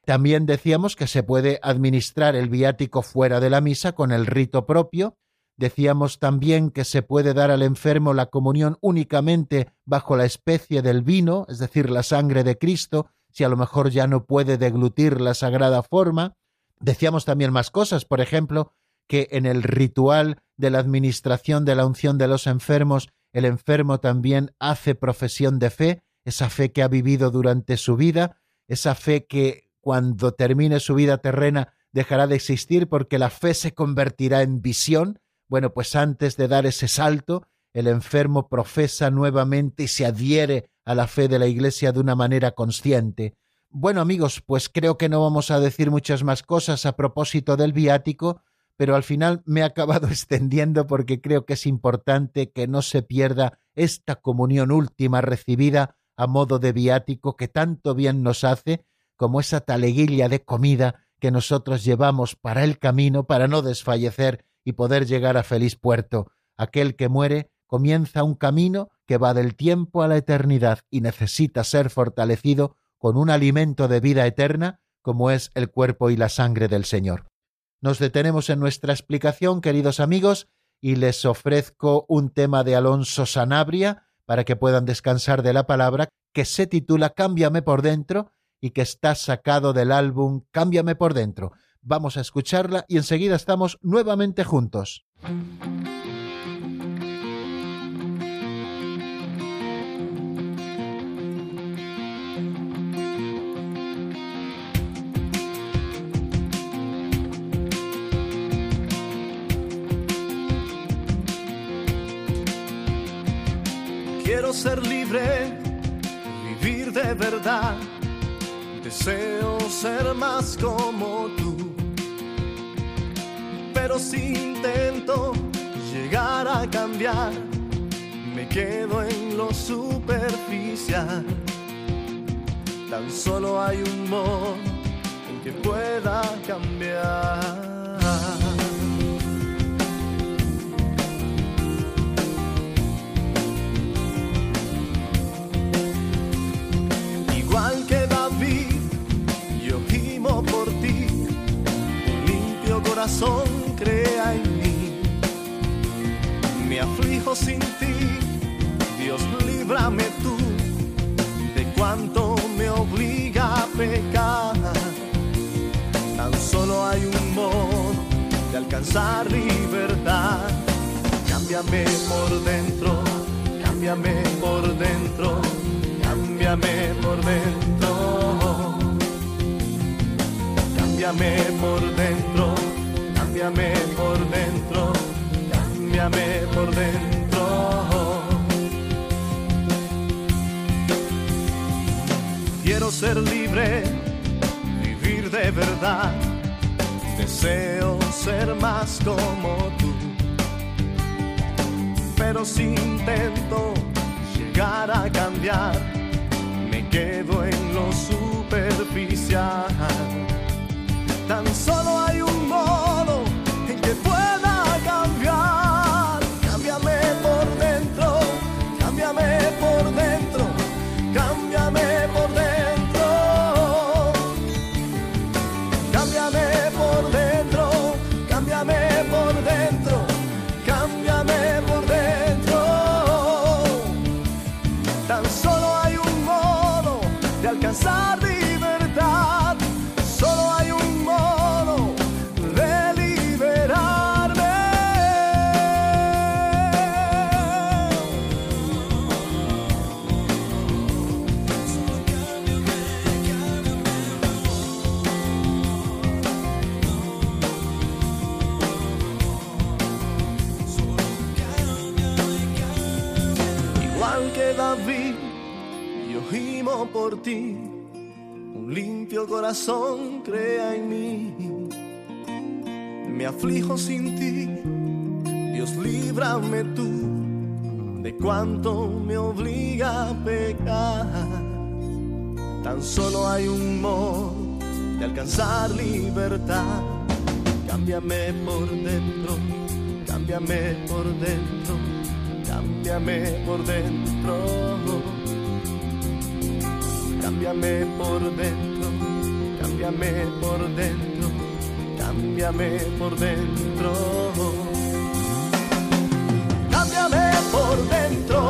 [0.06, 4.66] también decíamos que se puede administrar el viático fuera de la misa con el rito
[4.66, 5.18] propio,
[5.58, 11.04] decíamos también que se puede dar al enfermo la comunión únicamente bajo la especie del
[11.04, 15.22] vino, es decir, la sangre de Cristo, si a lo mejor ya no puede deglutir
[15.22, 16.34] la sagrada forma.
[16.80, 18.74] Decíamos también más cosas, por ejemplo,
[19.08, 24.00] que en el ritual de la administración de la unción de los enfermos el enfermo
[24.00, 29.26] también hace profesión de fe, esa fe que ha vivido durante su vida, esa fe
[29.26, 34.62] que cuando termine su vida terrena dejará de existir porque la fe se convertirá en
[34.62, 35.20] visión.
[35.48, 40.96] Bueno, pues antes de dar ese salto, el enfermo profesa nuevamente y se adhiere a
[40.96, 43.36] la fe de la Iglesia de una manera consciente.
[43.70, 47.74] Bueno amigos, pues creo que no vamos a decir muchas más cosas a propósito del
[47.74, 48.42] viático,
[48.76, 53.04] pero al final me he acabado extendiendo porque creo que es importante que no se
[53.04, 58.84] pierda esta comunión última recibida a modo de viático que tanto bien nos hace
[59.16, 64.74] como esa taleguilla de comida que nosotros llevamos para el camino para no desfallecer y
[64.74, 66.30] poder llegar a feliz puerto.
[66.58, 71.64] Aquel que muere comienza un camino que va del tiempo a la eternidad y necesita
[71.64, 76.68] ser fortalecido con un alimento de vida eterna como es el cuerpo y la sangre
[76.68, 77.28] del Señor.
[77.80, 80.50] Nos detenemos en nuestra explicación, queridos amigos,
[80.82, 86.10] y les ofrezco un tema de Alonso Sanabria para que puedan descansar de la palabra,
[86.36, 91.52] que se titula Cámbiame por dentro y que está sacado del álbum Cámbiame por dentro.
[91.82, 95.08] Vamos a escucharla y enseguida estamos nuevamente juntos.
[114.54, 115.58] Ser libre,
[116.44, 117.76] vivir de verdad.
[118.84, 121.56] Deseo ser más como tú.
[123.74, 125.34] Pero si intento
[125.94, 127.32] llegar a cambiar,
[128.36, 131.26] me quedo en lo superficial.
[132.90, 134.56] Tan solo hay un modo
[135.30, 137.70] en que pueda cambiar.
[153.00, 155.02] Corazón crea en mí.
[156.68, 157.96] Me aflijo sin ti,
[159.02, 160.36] Dios líbrame tú
[161.56, 164.58] de cuanto me obliga a pecar.
[166.18, 167.94] Tan solo hay un modo
[168.52, 170.50] de alcanzar libertad.
[171.30, 173.02] Cámbiame por dentro,
[173.64, 175.42] cámbiame por dentro
[176.02, 177.90] cámbiame por dentro,
[180.78, 181.32] cámbiame
[181.62, 182.39] por dentro,
[183.40, 184.94] cámbiame por dentro,
[185.52, 188.22] cámbiame por dentro.
[192.64, 193.84] Quiero ser libre,
[194.84, 196.12] vivir de verdad,
[197.18, 199.94] deseo ser más como tú,
[202.18, 203.74] pero si intento
[204.38, 205.80] llegar a cambiar,
[206.70, 209.66] me quedo en lo superficial.
[211.28, 211.79] Tan solo
[267.10, 267.58] por ti.
[268.56, 271.34] Un limpio corazón crea en mí.
[273.08, 274.48] Me aflijo sin ti,
[275.54, 276.90] Dios líbrame tú
[278.04, 281.08] de cuánto me obliga a pecar.
[282.64, 284.34] Tan solo hay un modo
[285.00, 286.82] de alcanzar libertad.
[287.68, 289.36] Cámbiame por dentro,
[290.06, 291.76] cámbiame por dentro,
[292.48, 294.69] cámbiame por dentro.
[297.30, 298.90] Cámbiame por dentro,
[299.62, 301.30] cámbiame por dentro,
[302.00, 303.94] cámbiame por dentro.
[306.72, 308.50] Cámbiame por dentro,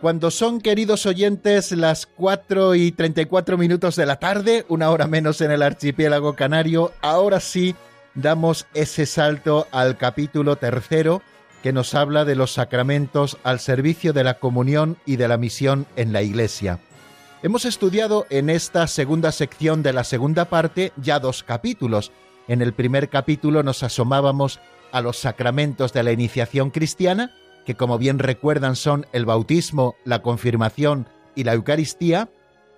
[0.00, 5.40] Cuando son, queridos oyentes, las 4 y 34 minutos de la tarde, una hora menos
[5.40, 7.74] en el archipiélago canario, ahora sí
[8.14, 11.20] damos ese salto al capítulo tercero
[11.64, 15.84] que nos habla de los sacramentos al servicio de la comunión y de la misión
[15.96, 16.78] en la Iglesia.
[17.42, 22.12] Hemos estudiado en esta segunda sección de la segunda parte ya dos capítulos.
[22.46, 24.60] En el primer capítulo nos asomábamos
[24.92, 27.32] a los sacramentos de la iniciación cristiana,
[27.68, 32.30] que como bien recuerdan son el bautismo, la confirmación y la Eucaristía.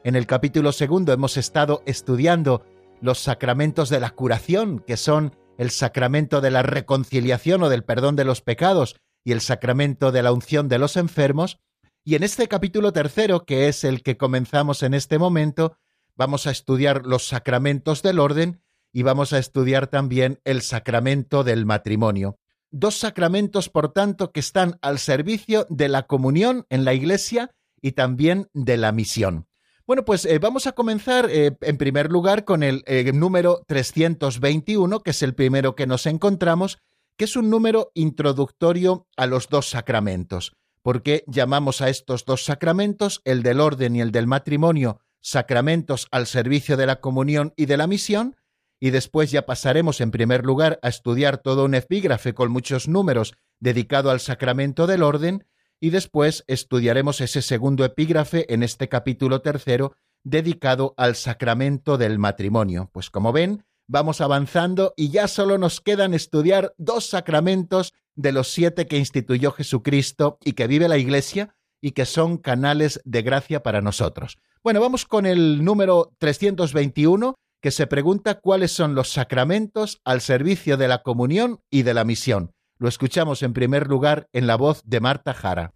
[0.03, 2.66] En el capítulo segundo hemos estado estudiando
[3.01, 8.16] los sacramentos de la curación, que son el sacramento de la reconciliación o del perdón
[8.16, 11.61] de los pecados y el sacramento de la unción de los enfermos.
[12.03, 15.76] Y en este capítulo tercero, que es el que comenzamos en este momento,
[16.16, 18.61] vamos a estudiar los sacramentos del orden
[18.93, 22.39] y vamos a estudiar también el sacramento del matrimonio.
[22.70, 27.50] Dos sacramentos, por tanto, que están al servicio de la comunión en la Iglesia
[27.82, 29.46] y también de la misión.
[29.86, 35.00] Bueno, pues eh, vamos a comenzar eh, en primer lugar con el eh, número 321,
[35.00, 36.78] que es el primero que nos encontramos,
[37.16, 40.52] que es un número introductorio a los dos sacramentos.
[40.82, 46.26] porque llamamos a estos dos sacramentos, el del orden y el del matrimonio, sacramentos al
[46.26, 48.36] servicio de la comunión y de la misión?
[48.80, 53.34] Y después ya pasaremos en primer lugar a estudiar todo un epígrafe con muchos números
[53.60, 55.46] dedicado al sacramento del orden,
[55.78, 62.90] y después estudiaremos ese segundo epígrafe en este capítulo tercero dedicado al sacramento del matrimonio.
[62.92, 68.52] Pues como ven, vamos avanzando y ya solo nos quedan estudiar dos sacramentos de los
[68.52, 73.62] siete que instituyó Jesucristo y que vive la Iglesia y que son canales de gracia
[73.62, 74.38] para nosotros.
[74.62, 80.76] Bueno, vamos con el número 321 que se pregunta cuáles son los sacramentos al servicio
[80.76, 82.52] de la comunión y de la misión.
[82.78, 85.74] Lo escuchamos en primer lugar en la voz de Marta Jara.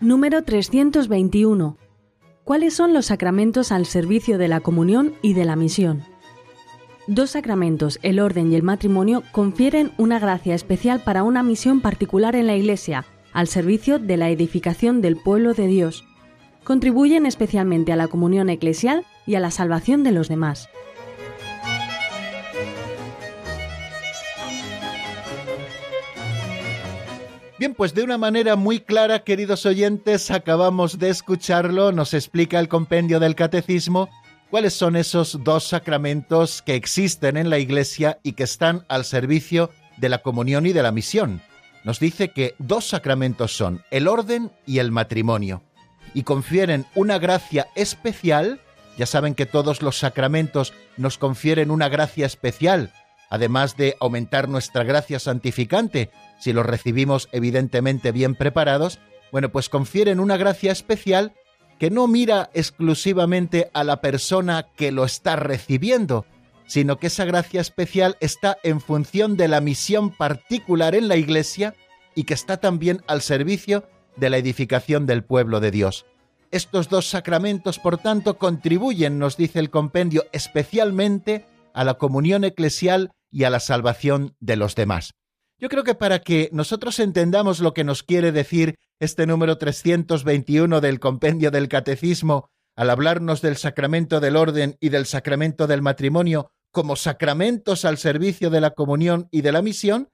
[0.00, 1.76] Número 321.
[2.42, 6.09] ¿Cuáles son los sacramentos al servicio de la comunión y de la misión?
[7.12, 12.36] Dos sacramentos, el orden y el matrimonio, confieren una gracia especial para una misión particular
[12.36, 16.04] en la Iglesia, al servicio de la edificación del pueblo de Dios.
[16.62, 20.68] Contribuyen especialmente a la comunión eclesial y a la salvación de los demás.
[27.58, 32.68] Bien, pues de una manera muy clara, queridos oyentes, acabamos de escucharlo, nos explica el
[32.68, 34.08] compendio del catecismo
[34.50, 39.70] cuáles son esos dos sacramentos que existen en la Iglesia y que están al servicio
[39.96, 41.40] de la comunión y de la misión.
[41.84, 45.62] Nos dice que dos sacramentos son el orden y el matrimonio,
[46.12, 48.60] y confieren una gracia especial,
[48.98, 52.92] ya saben que todos los sacramentos nos confieren una gracia especial,
[53.30, 58.98] además de aumentar nuestra gracia santificante, si los recibimos evidentemente bien preparados,
[59.30, 61.32] bueno, pues confieren una gracia especial
[61.80, 66.26] que no mira exclusivamente a la persona que lo está recibiendo,
[66.66, 71.74] sino que esa gracia especial está en función de la misión particular en la Iglesia
[72.14, 76.04] y que está también al servicio de la edificación del pueblo de Dios.
[76.50, 83.10] Estos dos sacramentos, por tanto, contribuyen, nos dice el compendio, especialmente a la comunión eclesial
[83.30, 85.12] y a la salvación de los demás.
[85.58, 90.80] Yo creo que para que nosotros entendamos lo que nos quiere decir este número 321
[90.80, 96.52] del compendio del Catecismo al hablarnos del sacramento del orden y del sacramento del matrimonio
[96.70, 100.08] como sacramentos al servicio de la comunión y de la misión,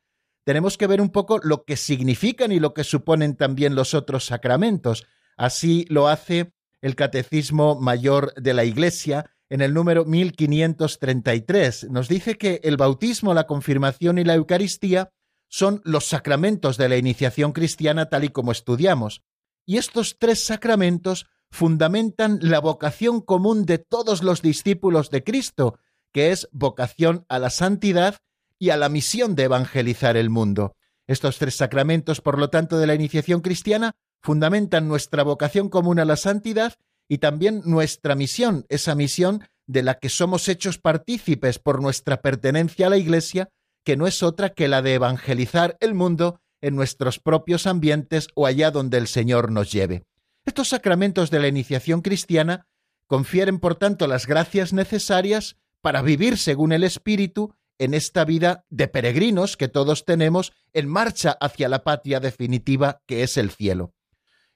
[0.45, 4.25] tenemos que ver un poco lo que significan y lo que suponen también los otros
[4.25, 5.05] sacramentos.
[5.37, 11.91] Así lo hace el Catecismo Mayor de la Iglesia en el número 1533.
[11.91, 15.11] Nos dice que el bautismo, la confirmación y la Eucaristía
[15.49, 19.23] son los sacramentos de la iniciación cristiana tal y como estudiamos.
[19.65, 25.79] Y estos tres sacramentos fundamentan la vocación común de todos los discípulos de Cristo,
[26.13, 28.17] que es vocación a la santidad
[28.59, 30.77] y a la misión de evangelizar el mundo.
[31.07, 36.05] Estos tres sacramentos, por lo tanto, de la iniciación cristiana, fundamentan nuestra vocación común a
[36.05, 36.75] la santidad
[37.09, 42.87] y también nuestra misión, esa misión de la que somos hechos partícipes por nuestra pertenencia
[42.87, 43.51] a la Iglesia
[43.87, 48.45] que no es otra que la de evangelizar el mundo en nuestros propios ambientes o
[48.45, 50.05] allá donde el Señor nos lleve.
[50.45, 52.67] Estos sacramentos de la iniciación cristiana
[53.07, 58.89] confieren, por tanto, las gracias necesarias para vivir según el Espíritu en esta vida de
[58.89, 63.95] peregrinos que todos tenemos en marcha hacia la patria definitiva que es el cielo.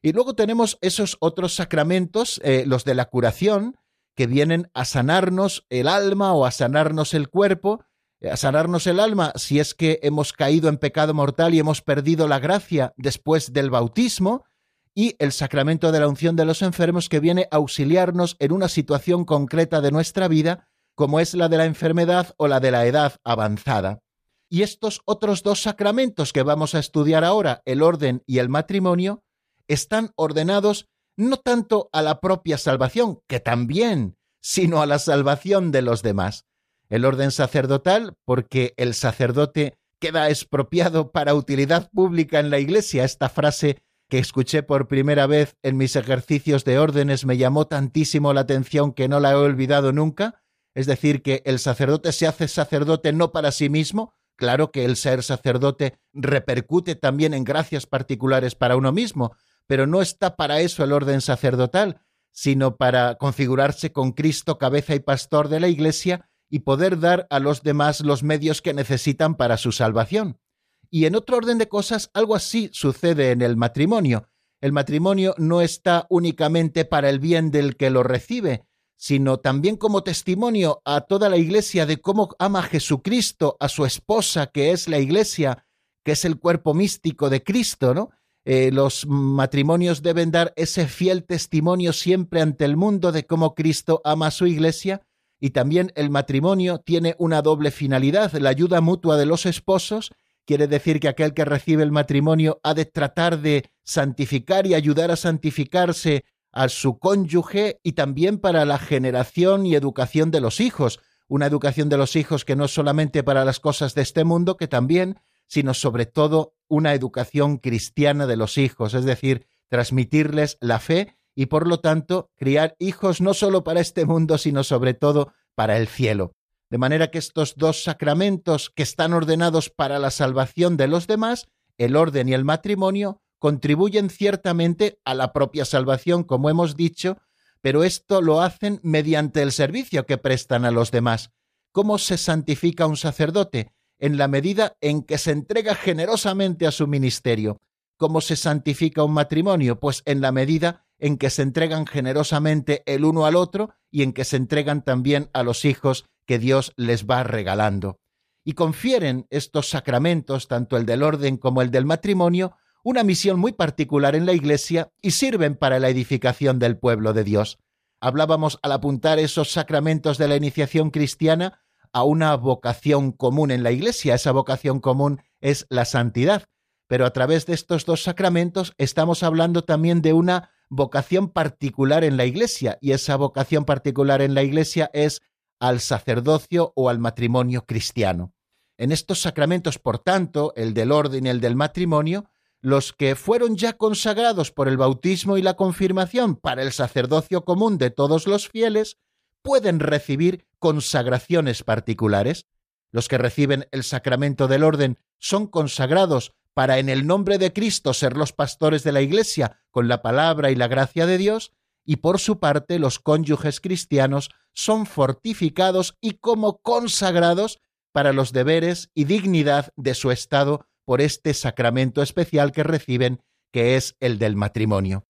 [0.02, 3.76] Y luego tenemos esos otros sacramentos, eh, los de la curación,
[4.16, 7.84] que vienen a sanarnos el alma o a sanarnos el cuerpo,
[8.34, 12.38] sanarnos el alma si es que hemos caído en pecado mortal y hemos perdido la
[12.38, 14.44] gracia después del bautismo,
[14.94, 18.68] y el sacramento de la unción de los enfermos que viene a auxiliarnos en una
[18.68, 22.86] situación concreta de nuestra vida, como es la de la enfermedad o la de la
[22.86, 24.00] edad avanzada.
[24.50, 29.22] Y estos otros dos sacramentos que vamos a estudiar ahora, el orden y el matrimonio,
[29.68, 35.82] están ordenados no tanto a la propia salvación, que también, sino a la salvación de
[35.82, 36.49] los demás
[36.90, 43.04] el orden sacerdotal porque el sacerdote queda expropiado para utilidad pública en la Iglesia.
[43.04, 48.34] Esta frase que escuché por primera vez en mis ejercicios de órdenes me llamó tantísimo
[48.34, 50.42] la atención que no la he olvidado nunca.
[50.74, 54.96] Es decir, que el sacerdote se hace sacerdote no para sí mismo, claro que el
[54.96, 59.36] ser sacerdote repercute también en gracias particulares para uno mismo,
[59.66, 62.00] pero no está para eso el orden sacerdotal,
[62.32, 67.38] sino para configurarse con Cristo cabeza y pastor de la Iglesia y poder dar a
[67.38, 70.38] los demás los medios que necesitan para su salvación.
[70.90, 74.28] Y en otro orden de cosas, algo así sucede en el matrimonio.
[74.60, 80.02] El matrimonio no está únicamente para el bien del que lo recibe, sino también como
[80.02, 84.98] testimonio a toda la iglesia de cómo ama Jesucristo a su esposa, que es la
[84.98, 85.64] iglesia,
[86.04, 88.10] que es el cuerpo místico de Cristo, ¿no?
[88.44, 94.00] eh, los matrimonios deben dar ese fiel testimonio siempre ante el mundo de cómo Cristo
[94.04, 95.02] ama a su iglesia
[95.40, 100.12] y también el matrimonio tiene una doble finalidad, la ayuda mutua de los esposos,
[100.44, 105.10] quiere decir que aquel que recibe el matrimonio ha de tratar de santificar y ayudar
[105.10, 111.00] a santificarse a su cónyuge y también para la generación y educación de los hijos,
[111.28, 114.56] una educación de los hijos que no es solamente para las cosas de este mundo,
[114.56, 120.80] que también, sino sobre todo una educación cristiana de los hijos, es decir, transmitirles la
[120.80, 125.32] fe y por lo tanto criar hijos no solo para este mundo, sino sobre todo
[125.54, 126.32] para el cielo.
[126.70, 131.48] De manera que estos dos sacramentos que están ordenados para la salvación de los demás,
[131.78, 137.18] el orden y el matrimonio, contribuyen ciertamente a la propia salvación, como hemos dicho,
[137.60, 141.30] pero esto lo hacen mediante el servicio que prestan a los demás.
[141.72, 143.72] ¿Cómo se santifica un sacerdote?
[143.98, 147.60] En la medida en que se entrega generosamente a su ministerio.
[147.96, 149.78] ¿Cómo se santifica un matrimonio?
[149.78, 154.12] Pues en la medida en que se entregan generosamente el uno al otro y en
[154.12, 157.98] que se entregan también a los hijos que Dios les va regalando.
[158.44, 163.52] Y confieren estos sacramentos, tanto el del orden como el del matrimonio, una misión muy
[163.52, 167.58] particular en la Iglesia y sirven para la edificación del pueblo de Dios.
[168.00, 171.60] Hablábamos al apuntar esos sacramentos de la iniciación cristiana
[171.92, 174.14] a una vocación común en la Iglesia.
[174.14, 176.44] Esa vocación común es la santidad.
[176.86, 182.16] Pero a través de estos dos sacramentos estamos hablando también de una vocación particular en
[182.16, 185.20] la Iglesia, y esa vocación particular en la Iglesia es
[185.58, 188.32] al sacerdocio o al matrimonio cristiano.
[188.78, 192.30] En estos sacramentos, por tanto, el del orden y el del matrimonio,
[192.62, 197.76] los que fueron ya consagrados por el bautismo y la confirmación para el sacerdocio común
[197.76, 198.96] de todos los fieles,
[199.42, 202.46] pueden recibir consagraciones particulares.
[202.90, 207.94] Los que reciben el sacramento del orden son consagrados para en el nombre de Cristo
[207.94, 211.52] ser los pastores de la Iglesia con la palabra y la gracia de Dios,
[211.84, 217.60] y por su parte los cónyuges cristianos son fortificados y como consagrados
[217.92, 223.22] para los deberes y dignidad de su estado por este sacramento especial que reciben,
[223.52, 225.06] que es el del matrimonio.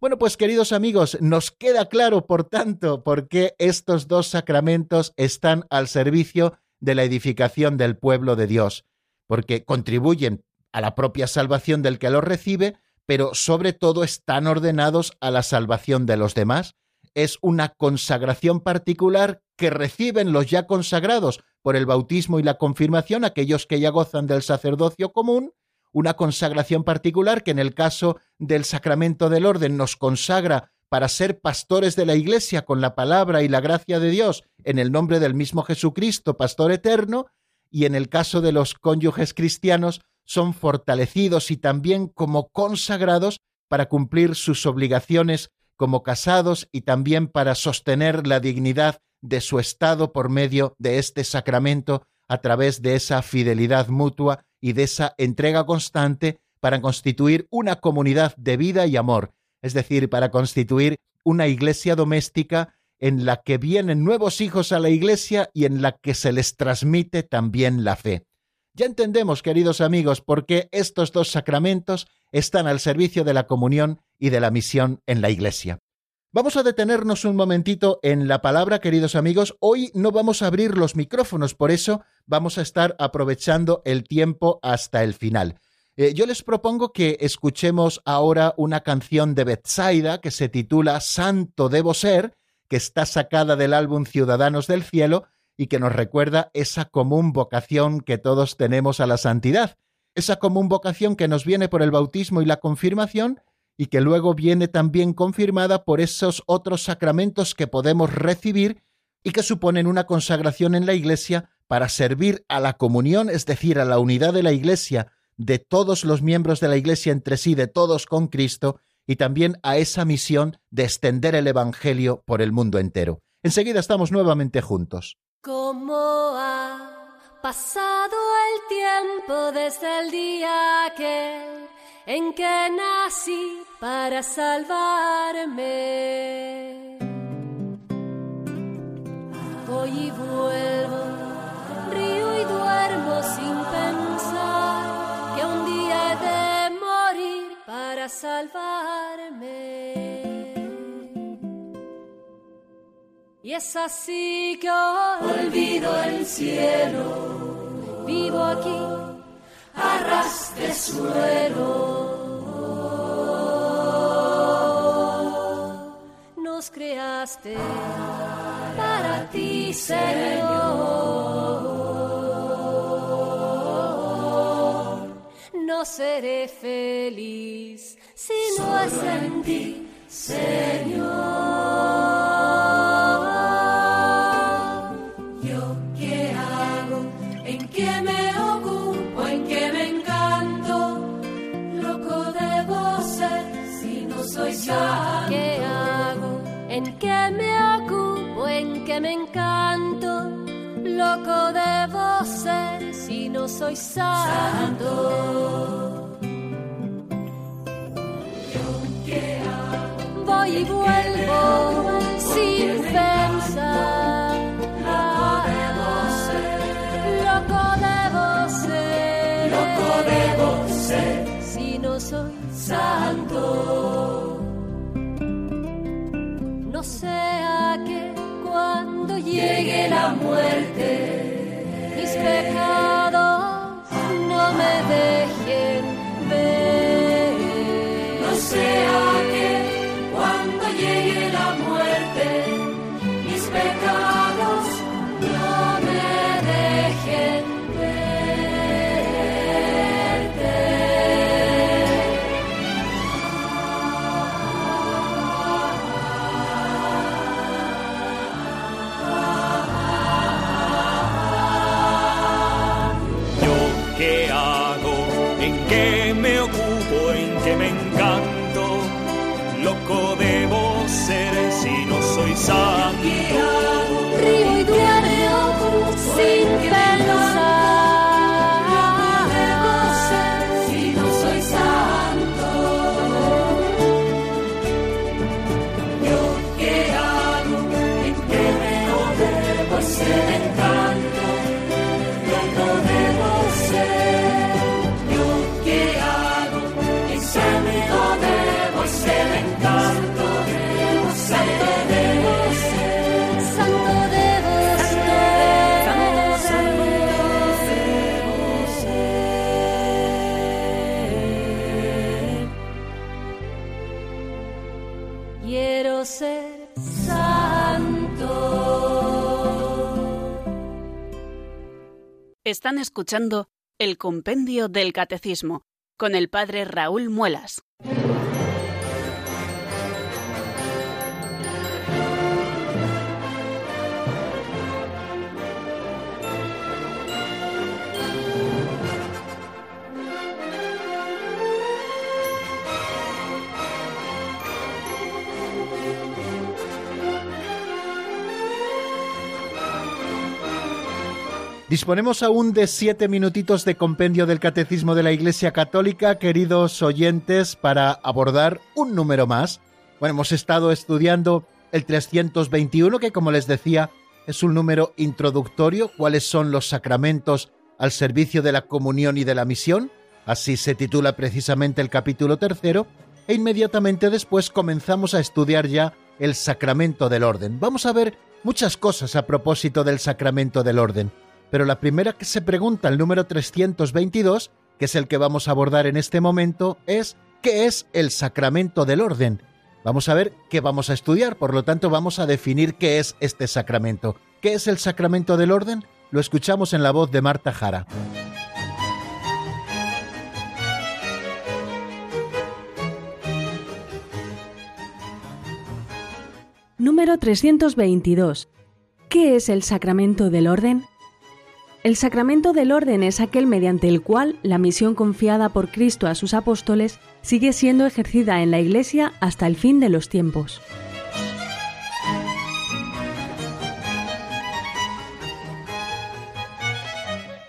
[0.00, 5.66] Bueno, pues queridos amigos, nos queda claro, por tanto, por qué estos dos sacramentos están
[5.68, 8.86] al servicio de la edificación del pueblo de Dios,
[9.26, 15.16] porque contribuyen a la propia salvación del que los recibe, pero sobre todo están ordenados
[15.20, 16.76] a la salvación de los demás.
[17.14, 23.24] Es una consagración particular que reciben los ya consagrados por el bautismo y la confirmación,
[23.24, 25.52] aquellos que ya gozan del sacerdocio común,
[25.92, 31.40] una consagración particular que en el caso del sacramento del orden nos consagra para ser
[31.40, 35.20] pastores de la Iglesia con la palabra y la gracia de Dios en el nombre
[35.20, 37.26] del mismo Jesucristo, pastor eterno,
[37.70, 40.00] y en el caso de los cónyuges cristianos
[40.30, 47.56] son fortalecidos y también como consagrados para cumplir sus obligaciones como casados y también para
[47.56, 53.22] sostener la dignidad de su estado por medio de este sacramento a través de esa
[53.22, 59.32] fidelidad mutua y de esa entrega constante para constituir una comunidad de vida y amor,
[59.62, 64.90] es decir, para constituir una iglesia doméstica en la que vienen nuevos hijos a la
[64.90, 68.22] iglesia y en la que se les transmite también la fe.
[68.72, 74.00] Ya entendemos, queridos amigos, por qué estos dos sacramentos están al servicio de la comunión
[74.18, 75.80] y de la misión en la iglesia.
[76.32, 79.56] Vamos a detenernos un momentito en la palabra, queridos amigos.
[79.58, 84.60] Hoy no vamos a abrir los micrófonos, por eso vamos a estar aprovechando el tiempo
[84.62, 85.58] hasta el final.
[85.96, 91.68] Eh, yo les propongo que escuchemos ahora una canción de Bethsaida que se titula Santo
[91.68, 92.36] debo ser,
[92.68, 95.24] que está sacada del álbum Ciudadanos del Cielo
[95.60, 99.76] y que nos recuerda esa común vocación que todos tenemos a la santidad,
[100.14, 103.42] esa común vocación que nos viene por el bautismo y la confirmación
[103.76, 108.82] y que luego viene también confirmada por esos otros sacramentos que podemos recibir
[109.22, 113.78] y que suponen una consagración en la Iglesia para servir a la comunión, es decir,
[113.78, 117.54] a la unidad de la Iglesia, de todos los miembros de la Iglesia entre sí,
[117.54, 122.50] de todos con Cristo, y también a esa misión de extender el Evangelio por el
[122.50, 123.20] mundo entero.
[123.42, 125.18] Enseguida estamos nuevamente juntos.
[125.42, 128.16] ¿Cómo ha pasado
[128.46, 131.66] el tiempo desde el día que
[132.04, 135.56] en que nací para salvarme.
[139.66, 141.04] Voy y vuelvo,
[141.90, 149.99] río y duermo sin pensar que un día he de morir para salvarme.
[153.42, 158.76] Y es así que olvido el cielo, vivo aquí,
[159.74, 162.20] arras de suelo.
[166.36, 167.56] Nos creaste
[168.76, 171.00] para ti, Señor.
[175.64, 181.99] No seré feliz si no es en ti, Señor.
[198.90, 200.10] Qué me encanto?
[200.82, 204.88] Loco debo ser si no soy santo.
[210.26, 211.40] Voy y vuelvo
[212.32, 214.34] sin pensar.
[217.26, 218.28] Loco debo
[218.64, 219.50] ser.
[219.56, 220.48] Loco debo
[220.88, 221.42] ser.
[221.42, 223.99] Si no soy santo.
[229.30, 231.29] Llegue la muerte,
[315.42, 318.30] Quiero ser santo.
[322.44, 325.62] Están escuchando el Compendio del Catecismo
[325.96, 327.62] con el Padre Raúl Muelas.
[351.70, 357.54] Disponemos aún de siete minutitos de compendio del Catecismo de la Iglesia Católica, queridos oyentes,
[357.54, 359.60] para abordar un número más.
[360.00, 363.90] Bueno, hemos estado estudiando el 321, que como les decía,
[364.26, 369.36] es un número introductorio, cuáles son los sacramentos al servicio de la comunión y de
[369.36, 369.92] la misión,
[370.26, 372.88] así se titula precisamente el capítulo tercero,
[373.28, 377.60] e inmediatamente después comenzamos a estudiar ya el sacramento del orden.
[377.60, 381.12] Vamos a ver muchas cosas a propósito del sacramento del orden
[381.50, 385.50] pero la primera que se pregunta, el número 322, que es el que vamos a
[385.50, 389.42] abordar en este momento, es ¿qué es el sacramento del orden?
[389.84, 393.16] Vamos a ver qué vamos a estudiar, por lo tanto vamos a definir qué es
[393.20, 394.16] este sacramento.
[394.40, 395.84] ¿Qué es el sacramento del orden?
[396.10, 397.86] Lo escuchamos en la voz de Marta Jara.
[406.78, 408.48] Número 322.
[409.08, 410.84] ¿Qué es el sacramento del orden?
[411.82, 416.14] El sacramento del orden es aquel mediante el cual la misión confiada por Cristo a
[416.14, 420.60] sus apóstoles sigue siendo ejercida en la Iglesia hasta el fin de los tiempos.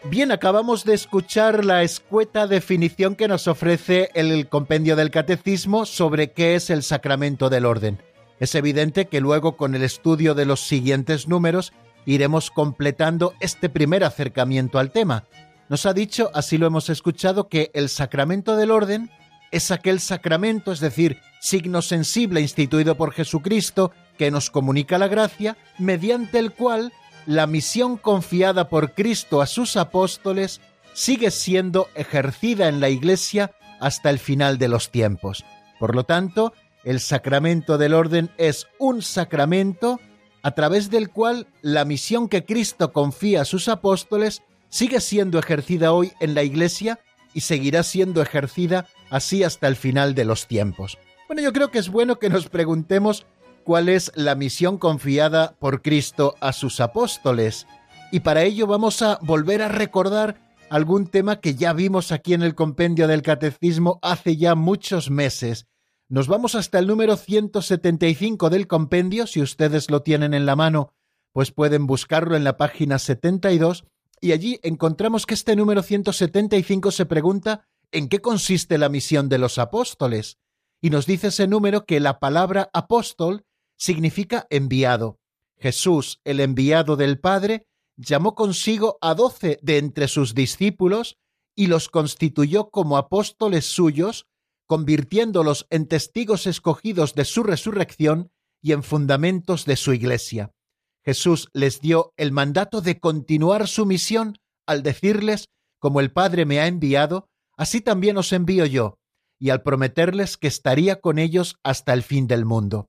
[0.09, 6.31] Bien, acabamos de escuchar la escueta definición que nos ofrece el compendio del catecismo sobre
[6.31, 8.01] qué es el sacramento del orden.
[8.39, 11.73] Es evidente que luego con el estudio de los siguientes números
[12.05, 15.25] iremos completando este primer acercamiento al tema.
[15.69, 19.09] Nos ha dicho, así lo hemos escuchado, que el sacramento del orden
[19.51, 25.57] es aquel sacramento, es decir, signo sensible instituido por Jesucristo que nos comunica la gracia,
[25.77, 26.93] mediante el cual
[27.25, 30.61] la misión confiada por Cristo a sus apóstoles
[30.93, 35.43] sigue siendo ejercida en la Iglesia hasta el final de los tiempos.
[35.79, 39.99] Por lo tanto, el sacramento del orden es un sacramento
[40.43, 45.93] a través del cual la misión que Cristo confía a sus apóstoles sigue siendo ejercida
[45.93, 46.99] hoy en la Iglesia
[47.33, 50.97] y seguirá siendo ejercida así hasta el final de los tiempos.
[51.27, 53.25] Bueno, yo creo que es bueno que nos preguntemos
[53.63, 57.67] cuál es la misión confiada por Cristo a sus apóstoles.
[58.11, 62.41] Y para ello vamos a volver a recordar algún tema que ya vimos aquí en
[62.41, 65.67] el compendio del Catecismo hace ya muchos meses.
[66.11, 70.93] Nos vamos hasta el número 175 del compendio, si ustedes lo tienen en la mano,
[71.31, 73.85] pues pueden buscarlo en la página 72,
[74.19, 79.37] y allí encontramos que este número 175 se pregunta ¿en qué consiste la misión de
[79.37, 80.37] los apóstoles?
[80.81, 83.45] Y nos dice ese número que la palabra apóstol
[83.77, 85.17] significa enviado.
[85.55, 91.19] Jesús, el enviado del Padre, llamó consigo a doce de entre sus discípulos
[91.55, 94.27] y los constituyó como apóstoles suyos,
[94.71, 100.53] convirtiéndolos en testigos escogidos de su resurrección y en fundamentos de su iglesia.
[101.03, 106.61] Jesús les dio el mandato de continuar su misión al decirles, como el Padre me
[106.61, 108.97] ha enviado, así también os envío yo,
[109.37, 112.87] y al prometerles que estaría con ellos hasta el fin del mundo.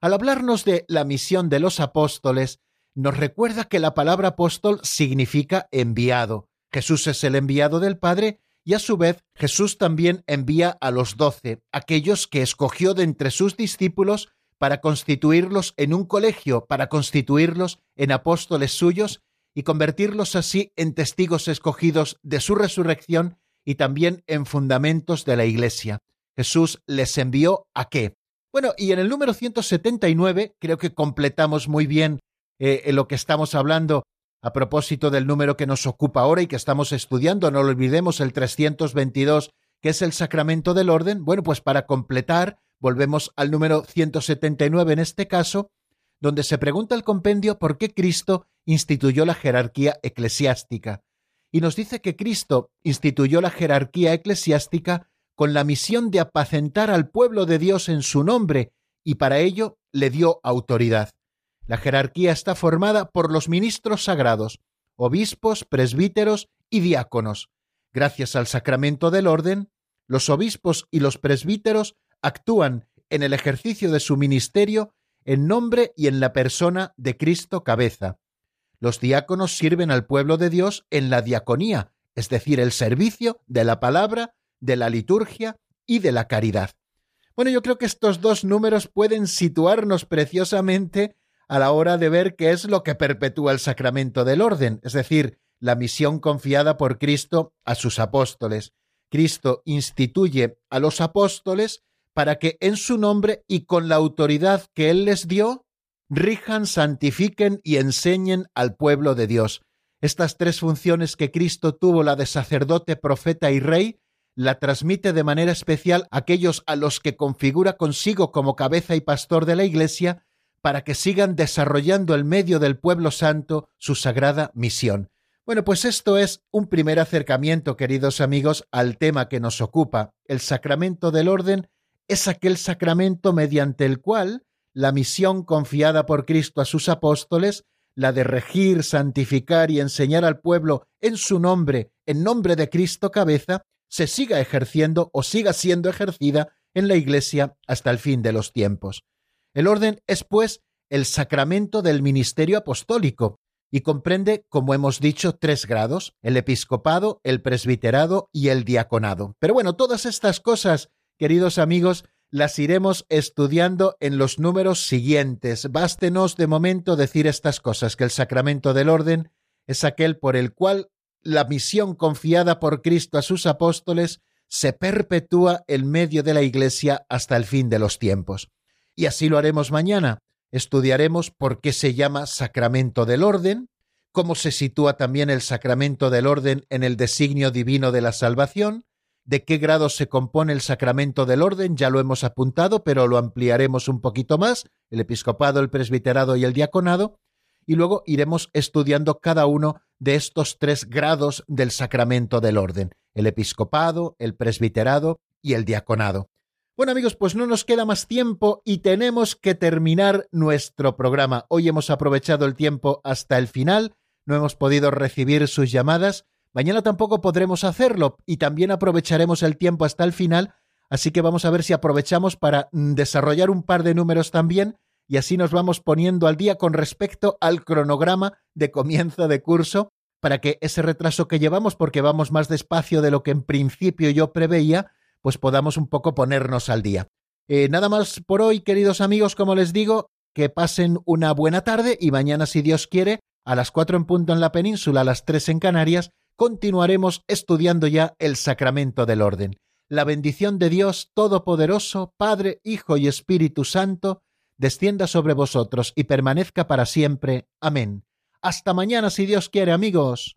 [0.00, 2.60] Al hablarnos de la misión de los apóstoles,
[2.94, 6.48] nos recuerda que la palabra apóstol significa enviado.
[6.70, 11.16] Jesús es el enviado del Padre y a su vez Jesús también envía a los
[11.16, 17.78] doce, aquellos que escogió de entre sus discípulos para constituirlos en un colegio, para constituirlos
[17.94, 19.22] en apóstoles suyos
[19.54, 25.44] y convertirlos así en testigos escogidos de su resurrección y también en fundamentos de la
[25.44, 26.00] Iglesia.
[26.36, 28.16] Jesús les envió a qué?
[28.52, 32.18] Bueno, y en el número 179 creo que completamos muy bien
[32.58, 34.02] eh, en lo que estamos hablando
[34.46, 38.20] a propósito del número que nos ocupa ahora y que estamos estudiando, no lo olvidemos,
[38.20, 39.50] el 322,
[39.82, 41.24] que es el sacramento del orden.
[41.24, 45.72] Bueno, pues para completar, volvemos al número 179 en este caso,
[46.20, 51.02] donde se pregunta el compendio por qué Cristo instituyó la jerarquía eclesiástica.
[51.50, 57.10] Y nos dice que Cristo instituyó la jerarquía eclesiástica con la misión de apacentar al
[57.10, 58.72] pueblo de Dios en su nombre,
[59.02, 61.15] y para ello le dio autoridad.
[61.66, 64.60] La jerarquía está formada por los ministros sagrados,
[64.94, 67.50] obispos, presbíteros y diáconos.
[67.92, 69.70] Gracias al sacramento del orden,
[70.06, 74.94] los obispos y los presbíteros actúan en el ejercicio de su ministerio
[75.24, 78.18] en nombre y en la persona de Cristo cabeza.
[78.78, 83.64] Los diáconos sirven al pueblo de Dios en la diaconía, es decir, el servicio de
[83.64, 86.70] la palabra de la liturgia y de la caridad.
[87.34, 91.16] Bueno, yo creo que estos dos números pueden situarnos preciosamente
[91.48, 94.92] a la hora de ver qué es lo que perpetúa el sacramento del orden, es
[94.92, 98.72] decir, la misión confiada por Cristo a sus apóstoles.
[99.10, 104.90] Cristo instituye a los apóstoles para que en su nombre y con la autoridad que
[104.90, 105.66] Él les dio,
[106.08, 109.62] rijan, santifiquen y enseñen al pueblo de Dios.
[110.00, 113.98] Estas tres funciones que Cristo tuvo, la de sacerdote, profeta y rey,
[114.34, 119.00] la transmite de manera especial a aquellos a los que configura consigo como cabeza y
[119.00, 120.25] pastor de la Iglesia,
[120.66, 125.12] para que sigan desarrollando el medio del pueblo santo su sagrada misión.
[125.44, 130.10] Bueno, pues esto es un primer acercamiento, queridos amigos, al tema que nos ocupa.
[130.24, 131.68] El sacramento del orden
[132.08, 137.64] es aquel sacramento mediante el cual la misión confiada por Cristo a sus apóstoles,
[137.94, 143.12] la de regir, santificar y enseñar al pueblo en su nombre, en nombre de Cristo
[143.12, 148.32] cabeza, se siga ejerciendo o siga siendo ejercida en la Iglesia hasta el fin de
[148.32, 149.04] los tiempos.
[149.56, 153.40] El orden es, pues, el sacramento del ministerio apostólico
[153.72, 159.34] y comprende, como hemos dicho, tres grados, el episcopado, el presbiterado y el diaconado.
[159.38, 165.72] Pero bueno, todas estas cosas, queridos amigos, las iremos estudiando en los números siguientes.
[165.72, 169.32] Bástenos de momento decir estas cosas, que el sacramento del orden
[169.66, 170.90] es aquel por el cual
[171.22, 177.06] la misión confiada por Cristo a sus apóstoles se perpetúa en medio de la Iglesia
[177.08, 178.50] hasta el fin de los tiempos.
[178.96, 180.18] Y así lo haremos mañana.
[180.50, 183.68] Estudiaremos por qué se llama sacramento del orden,
[184.10, 188.84] cómo se sitúa también el sacramento del orden en el designio divino de la salvación,
[189.26, 193.18] de qué grado se compone el sacramento del orden, ya lo hemos apuntado, pero lo
[193.18, 197.18] ampliaremos un poquito más, el episcopado, el presbiterado y el diaconado,
[197.66, 203.26] y luego iremos estudiando cada uno de estos tres grados del sacramento del orden, el
[203.26, 206.30] episcopado, el presbiterado y el diaconado.
[206.76, 211.46] Bueno amigos, pues no nos queda más tiempo y tenemos que terminar nuestro programa.
[211.48, 213.94] Hoy hemos aprovechado el tiempo hasta el final,
[214.26, 219.86] no hemos podido recibir sus llamadas, mañana tampoco podremos hacerlo y también aprovecharemos el tiempo
[219.86, 220.52] hasta el final
[220.90, 224.76] así que vamos a ver si aprovechamos para mm, desarrollar un par de números también
[225.08, 229.94] y así nos vamos poniendo al día con respecto al cronograma de comienzo de curso
[230.20, 234.10] para que ese retraso que llevamos, porque vamos más despacio de lo que en principio
[234.10, 234.92] yo preveía,
[235.26, 237.08] pues podamos un poco ponernos al día.
[237.48, 241.98] Eh, nada más por hoy, queridos amigos, como les digo, que pasen una buena tarde
[242.00, 245.24] y mañana, si Dios quiere, a las cuatro en punto en la península, a las
[245.24, 249.56] tres en Canarias, continuaremos estudiando ya el sacramento del orden.
[249.88, 254.22] La bendición de Dios Todopoderoso, Padre, Hijo y Espíritu Santo,
[254.58, 257.48] descienda sobre vosotros y permanezca para siempre.
[257.60, 258.04] Amén.
[258.42, 260.36] Hasta mañana si Dios quiere, amigos.